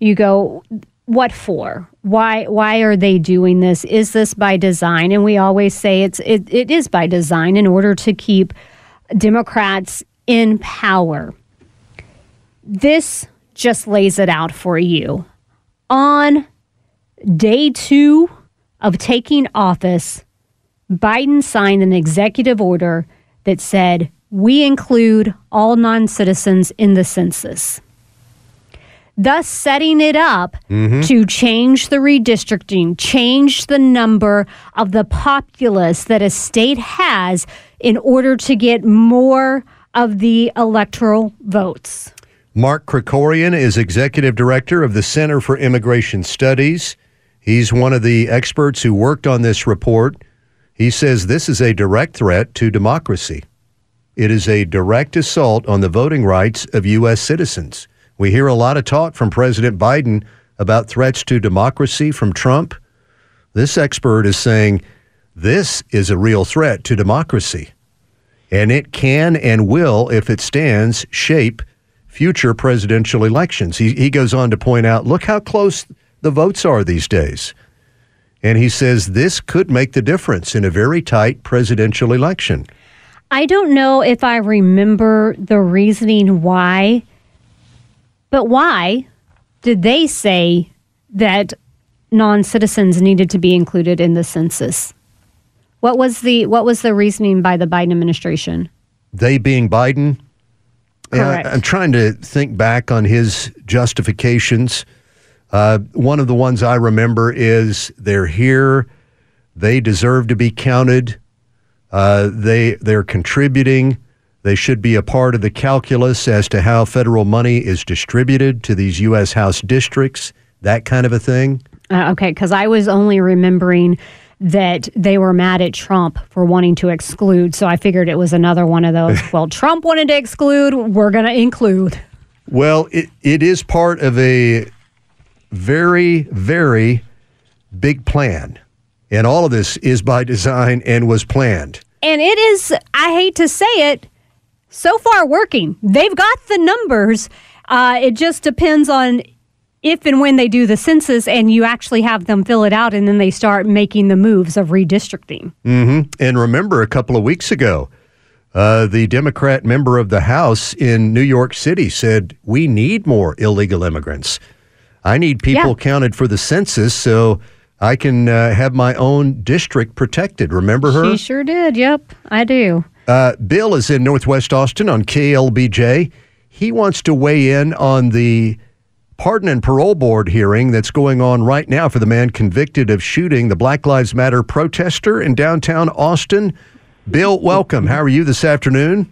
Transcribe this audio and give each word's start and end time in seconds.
you 0.00 0.14
go, 0.14 0.62
what 1.08 1.32
for? 1.32 1.88
Why 2.02 2.44
why 2.44 2.78
are 2.80 2.96
they 2.96 3.18
doing 3.18 3.60
this? 3.60 3.84
Is 3.86 4.12
this 4.12 4.34
by 4.34 4.58
design? 4.58 5.10
And 5.10 5.24
we 5.24 5.38
always 5.38 5.74
say 5.74 6.02
it's 6.02 6.20
it, 6.20 6.52
it 6.52 6.70
is 6.70 6.86
by 6.86 7.06
design 7.06 7.56
in 7.56 7.66
order 7.66 7.94
to 7.94 8.12
keep 8.12 8.52
Democrats 9.16 10.04
in 10.26 10.58
power. 10.58 11.32
This 12.62 13.26
just 13.54 13.86
lays 13.86 14.18
it 14.18 14.28
out 14.28 14.52
for 14.52 14.78
you. 14.78 15.24
On 15.88 16.46
day 17.36 17.70
2 17.70 18.28
of 18.82 18.98
taking 18.98 19.48
office, 19.54 20.24
Biden 20.90 21.42
signed 21.42 21.82
an 21.82 21.94
executive 21.94 22.60
order 22.60 23.06
that 23.44 23.62
said 23.62 24.12
we 24.30 24.62
include 24.62 25.32
all 25.50 25.76
non 25.76 26.06
citizens 26.06 26.70
in 26.72 26.92
the 26.92 27.04
census, 27.04 27.80
thus 29.18 29.48
setting 29.48 30.00
it 30.00 30.14
up 30.16 30.56
mm-hmm. 30.70 31.00
to 31.02 31.26
change 31.26 31.88
the 31.88 31.96
redistricting, 31.96 32.94
change 32.96 33.66
the 33.66 33.78
number 33.78 34.46
of 34.74 34.92
the 34.92 35.04
populace 35.04 36.04
that 36.04 36.22
a 36.22 36.30
state 36.30 36.78
has 36.78 37.44
in 37.80 37.96
order 37.98 38.36
to 38.36 38.54
get 38.54 38.84
more 38.84 39.64
of 39.94 40.20
the 40.20 40.52
electoral 40.56 41.34
votes. 41.40 42.14
Mark 42.54 42.86
Krikorian 42.86 43.54
is 43.54 43.76
executive 43.76 44.36
director 44.36 44.82
of 44.82 44.94
the 44.94 45.02
Center 45.02 45.40
for 45.40 45.58
Immigration 45.58 46.22
Studies. 46.22 46.96
He's 47.40 47.72
one 47.72 47.92
of 47.92 48.02
the 48.02 48.28
experts 48.28 48.82
who 48.82 48.94
worked 48.94 49.26
on 49.26 49.42
this 49.42 49.66
report. 49.66 50.16
He 50.72 50.90
says 50.90 51.26
this 51.26 51.48
is 51.48 51.60
a 51.60 51.74
direct 51.74 52.16
threat 52.16 52.54
to 52.54 52.70
democracy. 52.70 53.42
It 54.14 54.30
is 54.30 54.48
a 54.48 54.64
direct 54.64 55.16
assault 55.16 55.66
on 55.66 55.80
the 55.80 55.88
voting 55.88 56.24
rights 56.24 56.66
of 56.72 56.86
U.S. 56.86 57.20
citizens. 57.20 57.88
We 58.18 58.32
hear 58.32 58.48
a 58.48 58.54
lot 58.54 58.76
of 58.76 58.84
talk 58.84 59.14
from 59.14 59.30
President 59.30 59.78
Biden 59.78 60.24
about 60.58 60.88
threats 60.88 61.22
to 61.24 61.38
democracy 61.38 62.10
from 62.10 62.32
Trump. 62.32 62.74
This 63.52 63.78
expert 63.78 64.26
is 64.26 64.36
saying 64.36 64.82
this 65.36 65.84
is 65.90 66.10
a 66.10 66.18
real 66.18 66.44
threat 66.44 66.82
to 66.84 66.96
democracy. 66.96 67.70
And 68.50 68.72
it 68.72 68.92
can 68.92 69.36
and 69.36 69.68
will, 69.68 70.08
if 70.08 70.28
it 70.28 70.40
stands, 70.40 71.06
shape 71.10 71.62
future 72.08 72.54
presidential 72.54 73.22
elections. 73.22 73.78
He, 73.78 73.94
he 73.94 74.10
goes 74.10 74.34
on 74.34 74.50
to 74.50 74.56
point 74.56 74.84
out 74.84 75.06
look 75.06 75.22
how 75.22 75.38
close 75.38 75.86
the 76.22 76.32
votes 76.32 76.64
are 76.64 76.82
these 76.82 77.06
days. 77.06 77.54
And 78.42 78.58
he 78.58 78.68
says 78.68 79.06
this 79.06 79.40
could 79.40 79.70
make 79.70 79.92
the 79.92 80.02
difference 80.02 80.56
in 80.56 80.64
a 80.64 80.70
very 80.70 81.02
tight 81.02 81.44
presidential 81.44 82.12
election. 82.12 82.66
I 83.30 83.46
don't 83.46 83.74
know 83.74 84.00
if 84.00 84.24
I 84.24 84.38
remember 84.38 85.36
the 85.38 85.60
reasoning 85.60 86.42
why, 86.42 87.04
but 88.30 88.44
why 88.44 89.06
did 89.62 89.82
they 89.82 90.06
say 90.06 90.70
that 91.10 91.52
non 92.10 92.42
citizens 92.42 93.00
needed 93.00 93.30
to 93.30 93.38
be 93.38 93.54
included 93.54 94.00
in 94.00 94.14
the 94.14 94.24
census? 94.24 94.94
What 95.80 95.98
was 95.98 96.20
the 96.20 96.46
what 96.46 96.64
was 96.64 96.82
the 96.82 96.94
reasoning 96.94 97.42
by 97.42 97.56
the 97.56 97.66
Biden 97.66 97.92
administration? 97.92 98.68
They 99.12 99.38
being 99.38 99.68
Biden. 99.68 100.18
Correct. 101.10 101.46
I'm 101.46 101.62
trying 101.62 101.92
to 101.92 102.12
think 102.12 102.56
back 102.56 102.90
on 102.90 103.04
his 103.04 103.50
justifications. 103.64 104.84
Uh, 105.50 105.78
one 105.94 106.20
of 106.20 106.26
the 106.26 106.34
ones 106.34 106.62
I 106.62 106.74
remember 106.74 107.32
is 107.32 107.90
they're 107.96 108.26
here, 108.26 108.86
they 109.56 109.80
deserve 109.80 110.28
to 110.28 110.36
be 110.36 110.50
counted. 110.50 111.18
Uh, 111.90 112.28
they 112.32 112.74
they're 112.74 113.04
contributing. 113.04 113.96
They 114.48 114.54
should 114.54 114.80
be 114.80 114.94
a 114.94 115.02
part 115.02 115.34
of 115.34 115.42
the 115.42 115.50
calculus 115.50 116.26
as 116.26 116.48
to 116.48 116.62
how 116.62 116.86
federal 116.86 117.26
money 117.26 117.58
is 117.58 117.84
distributed 117.84 118.62
to 118.62 118.74
these 118.74 118.98
U.S. 119.00 119.34
House 119.34 119.60
districts, 119.60 120.32
that 120.62 120.86
kind 120.86 121.04
of 121.04 121.12
a 121.12 121.18
thing. 121.18 121.60
Uh, 121.90 122.12
okay, 122.12 122.30
because 122.30 122.50
I 122.50 122.66
was 122.66 122.88
only 122.88 123.20
remembering 123.20 123.98
that 124.40 124.88
they 124.96 125.18
were 125.18 125.34
mad 125.34 125.60
at 125.60 125.74
Trump 125.74 126.18
for 126.30 126.46
wanting 126.46 126.74
to 126.76 126.88
exclude. 126.88 127.54
So 127.54 127.66
I 127.66 127.76
figured 127.76 128.08
it 128.08 128.16
was 128.16 128.32
another 128.32 128.64
one 128.64 128.86
of 128.86 128.94
those. 128.94 129.20
well, 129.34 129.48
Trump 129.48 129.84
wanted 129.84 130.08
to 130.08 130.16
exclude, 130.16 130.72
we're 130.72 131.10
going 131.10 131.26
to 131.26 131.34
include. 131.34 132.00
Well, 132.50 132.88
it, 132.90 133.10
it 133.20 133.42
is 133.42 133.62
part 133.62 134.00
of 134.00 134.18
a 134.18 134.66
very, 135.52 136.22
very 136.22 137.04
big 137.78 138.06
plan. 138.06 138.58
And 139.10 139.26
all 139.26 139.44
of 139.44 139.50
this 139.50 139.76
is 139.76 140.00
by 140.00 140.24
design 140.34 140.80
and 140.86 141.06
was 141.06 141.22
planned. 141.22 141.80
And 142.02 142.22
it 142.22 142.38
is, 142.38 142.72
I 142.94 143.12
hate 143.12 143.34
to 143.34 143.46
say 143.46 143.92
it, 143.92 144.06
so 144.68 144.96
far 144.98 145.26
working. 145.26 145.76
They've 145.82 146.14
got 146.14 146.38
the 146.48 146.58
numbers. 146.58 147.28
Uh, 147.68 147.98
it 148.02 148.12
just 148.14 148.42
depends 148.42 148.88
on 148.88 149.22
if 149.82 150.04
and 150.06 150.20
when 150.20 150.36
they 150.36 150.48
do 150.48 150.66
the 150.66 150.76
census 150.76 151.28
and 151.28 151.52
you 151.52 151.64
actually 151.64 152.02
have 152.02 152.24
them 152.26 152.44
fill 152.44 152.64
it 152.64 152.72
out 152.72 152.94
and 152.94 153.06
then 153.06 153.18
they 153.18 153.30
start 153.30 153.66
making 153.66 154.08
the 154.08 154.16
moves 154.16 154.56
of 154.56 154.68
redistricting. 154.68 155.52
Mm-hmm. 155.64 156.10
And 156.20 156.38
remember, 156.38 156.82
a 156.82 156.86
couple 156.86 157.16
of 157.16 157.22
weeks 157.22 157.52
ago, 157.52 157.88
uh, 158.54 158.86
the 158.86 159.06
Democrat 159.06 159.64
member 159.64 159.98
of 159.98 160.08
the 160.08 160.22
House 160.22 160.74
in 160.74 161.12
New 161.12 161.20
York 161.20 161.54
City 161.54 161.88
said, 161.90 162.36
We 162.44 162.66
need 162.66 163.06
more 163.06 163.34
illegal 163.38 163.84
immigrants. 163.84 164.40
I 165.04 165.16
need 165.18 165.42
people 165.42 165.70
Yeah. 165.70 165.74
counted 165.74 166.16
for 166.16 166.26
the 166.26 166.38
census 166.38 166.92
so 166.92 167.40
I 167.80 167.94
can 167.94 168.28
uh, 168.28 168.54
have 168.54 168.74
my 168.74 168.94
own 168.94 169.42
district 169.42 169.94
protected. 169.94 170.52
Remember 170.52 170.90
her? 170.90 171.12
She 171.12 171.18
sure 171.18 171.44
did. 171.44 171.76
Yep, 171.76 172.12
I 172.30 172.42
do. 172.44 172.84
Uh, 173.08 173.34
Bill 173.36 173.74
is 173.74 173.88
in 173.88 174.04
Northwest 174.04 174.52
Austin 174.52 174.90
on 174.90 175.02
KLBJ. 175.02 176.12
He 176.50 176.70
wants 176.70 177.00
to 177.02 177.14
weigh 177.14 177.52
in 177.52 177.72
on 177.74 178.10
the 178.10 178.58
pardon 179.16 179.48
and 179.48 179.62
parole 179.62 179.94
board 179.94 180.28
hearing 180.28 180.72
that's 180.72 180.90
going 180.90 181.22
on 181.22 181.42
right 181.42 181.66
now 181.70 181.88
for 181.88 182.00
the 182.00 182.06
man 182.06 182.28
convicted 182.28 182.90
of 182.90 183.02
shooting 183.02 183.48
the 183.48 183.56
Black 183.56 183.86
Lives 183.86 184.14
Matter 184.14 184.42
protester 184.42 185.22
in 185.22 185.34
downtown 185.34 185.88
Austin. 185.88 186.52
Bill, 187.10 187.40
welcome. 187.40 187.86
How 187.86 188.02
are 188.02 188.10
you 188.10 188.24
this 188.24 188.44
afternoon? 188.44 189.10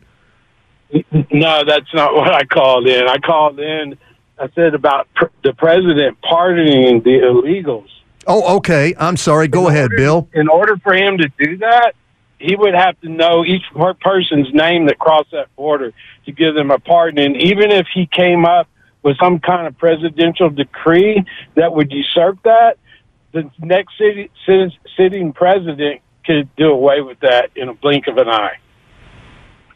No, 1.32 1.62
that's 1.66 1.92
not 1.94 2.14
what 2.14 2.34
I 2.34 2.44
called 2.44 2.86
in. 2.86 3.08
I 3.08 3.16
called 3.16 3.58
in. 3.58 3.96
I 4.38 4.50
said 4.54 4.74
about 4.74 5.08
pr- 5.14 5.24
the 5.42 5.54
president 5.54 6.20
pardoning 6.20 7.00
the 7.02 7.20
illegals. 7.24 7.88
Oh, 8.26 8.56
okay. 8.58 8.94
I'm 8.98 9.16
sorry. 9.16 9.48
Go 9.48 9.68
ahead, 9.68 9.90
Bill. 9.96 10.28
In 10.34 10.48
order 10.48 10.76
for 10.76 10.92
him 10.92 11.16
to 11.16 11.28
do 11.38 11.56
that, 11.58 11.94
he 12.38 12.54
would 12.54 12.74
have 12.74 13.00
to 13.00 13.08
know 13.08 13.44
each 13.44 13.64
person's 14.00 14.52
name 14.52 14.86
that 14.86 14.98
crossed 14.98 15.30
that 15.32 15.54
border 15.56 15.92
to 16.26 16.32
give 16.32 16.54
them 16.54 16.70
a 16.70 16.78
pardon. 16.78 17.18
And 17.18 17.36
even 17.42 17.70
if 17.70 17.86
he 17.94 18.06
came 18.06 18.44
up 18.44 18.68
with 19.02 19.16
some 19.18 19.38
kind 19.38 19.66
of 19.66 19.78
presidential 19.78 20.50
decree 20.50 21.24
that 21.54 21.72
would 21.74 21.92
usurp 21.92 22.42
that, 22.42 22.78
the 23.32 23.50
next 23.60 23.96
city, 23.98 24.30
sit- 24.44 24.72
sitting 24.96 25.32
president 25.32 26.00
could 26.24 26.54
do 26.56 26.70
away 26.70 27.00
with 27.00 27.20
that 27.20 27.50
in 27.54 27.68
a 27.68 27.74
blink 27.74 28.06
of 28.08 28.18
an 28.18 28.28
eye. 28.28 28.58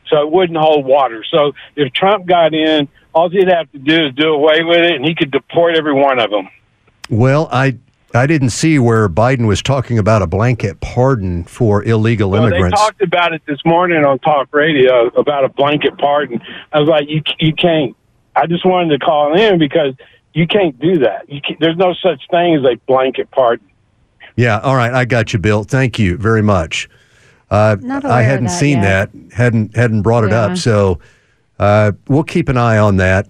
So 0.09 0.23
it 0.23 0.31
wouldn't 0.33 0.59
hold 0.59 0.85
water. 0.85 1.25
So 1.31 1.53
if 1.77 1.93
Trump 1.93 2.27
got 2.27 2.53
in, 2.53 2.89
all 3.15 3.31
he'd 3.31 3.49
have 3.49 3.71
to 3.73 3.79
do 3.79 4.07
is 4.07 4.15
do 4.15 4.33
away 4.33 4.63
with 4.63 4.81
it, 4.81 4.97
and 4.97 5.05
he 5.05 5.15
could 5.15 5.31
deport 5.31 5.77
every 5.77 5.95
one 5.95 6.19
of 6.19 6.31
them. 6.31 6.49
Well, 7.09 7.49
I 7.53 7.79
I 8.15 8.27
didn't 8.27 8.51
see 8.51 8.79
where 8.79 9.09
Biden 9.09 9.47
was 9.47 9.63
talking 9.63 9.99
about 9.99 10.21
a 10.23 10.27
blanket 10.27 10.81
pardon 10.81 11.45
for 11.45 11.85
illegal 11.85 12.31
Well, 12.31 12.43
they 12.43 12.49
immigrants. 12.49 12.81
talked 12.81 13.03
about 13.03 13.33
it 13.33 13.43
this 13.47 13.59
morning 13.65 14.05
on 14.05 14.19
talk 14.19 14.53
radio 14.53 15.07
about 15.09 15.45
a 15.45 15.49
blanket 15.49 15.97
pardon. 15.99 16.41
I 16.73 16.81
was 16.81 16.89
like, 16.89 17.09
you 17.09 17.23
you 17.39 17.53
can't. 17.55 17.97
I 18.35 18.47
just 18.47 18.65
wanted 18.67 18.99
to 18.99 19.05
call 19.05 19.39
in 19.39 19.59
because 19.59 19.95
you 20.35 20.47
can't 20.47 20.79
do 20.81 20.99
that. 20.99 21.29
You 21.31 21.41
can, 21.41 21.57
there's 21.61 21.77
no 21.77 21.95
such 21.95 22.23
thing 22.31 22.55
as 22.57 22.65
a 22.65 22.77
blanket 22.87 23.31
pardon. 23.31 23.67
Yeah, 24.37 24.59
all 24.61 24.75
right, 24.77 24.93
I 24.93 25.05
got 25.05 25.33
you, 25.33 25.39
Bill. 25.39 25.65
Thank 25.65 25.99
you 25.99 26.17
very 26.17 26.43
much. 26.43 26.89
Uh, 27.51 27.77
Not 27.81 28.05
I 28.05 28.09
aware 28.09 28.21
of 28.21 28.27
hadn't 28.27 28.45
that 28.47 28.59
seen 28.59 28.79
yet. 28.83 29.11
that, 29.13 29.33
hadn't 29.35 29.77
hadn't 29.77 30.03
brought 30.03 30.25
it 30.25 30.31
Yeah. 30.31 30.47
up, 30.47 30.57
so 30.57 30.99
uh, 31.61 31.93
we'll 32.09 32.25
keep 32.25 32.49
an 32.49 32.57
eye 32.57 32.79
on 32.79 32.97
that. 32.97 33.29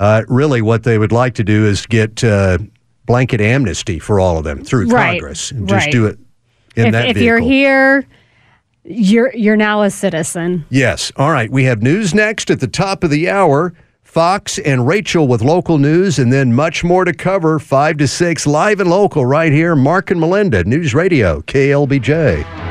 Uh, 0.00 0.22
really, 0.28 0.60
what 0.62 0.82
they 0.82 0.98
would 0.98 1.12
like 1.12 1.34
to 1.34 1.44
do 1.44 1.64
is 1.66 1.86
get 1.86 2.24
uh, 2.24 2.58
blanket 3.06 3.40
amnesty 3.40 3.98
for 3.98 4.20
all 4.20 4.38
of 4.38 4.44
them 4.44 4.64
through 4.64 4.88
Right, 4.88 5.20
Congress, 5.20 5.50
and 5.50 5.68
just 5.68 5.86
right. 5.86 5.92
do 5.92 6.06
it 6.06 6.18
in 6.76 6.86
if 6.86 6.92
that 6.92 7.08
if 7.08 7.16
vehicle. 7.16 7.24
you're 7.24 7.38
here, 7.40 8.06
you're 8.84 9.34
you're 9.34 9.56
now 9.56 9.82
a 9.82 9.90
citizen. 9.90 10.64
Yes. 10.70 11.12
All 11.16 11.30
right. 11.30 11.50
We 11.50 11.64
have 11.64 11.82
news 11.82 12.14
next 12.14 12.50
at 12.50 12.60
the 12.60 12.68
top 12.68 13.04
of 13.04 13.10
the 13.10 13.28
hour. 13.28 13.74
Fox 14.02 14.58
and 14.58 14.86
Rachel 14.86 15.26
with 15.26 15.40
local 15.40 15.78
news, 15.78 16.18
and 16.18 16.30
then 16.30 16.52
much 16.52 16.84
more 16.84 17.04
to 17.06 17.14
cover. 17.14 17.58
Five 17.58 17.96
to 17.96 18.06
six, 18.06 18.46
live 18.46 18.78
and 18.78 18.90
local, 18.90 19.24
right 19.24 19.50
here. 19.52 19.74
Mark 19.74 20.10
and 20.10 20.20
Melinda, 20.20 20.64
News 20.64 20.94
Radio, 20.94 21.40
KLBJ. 21.42 22.61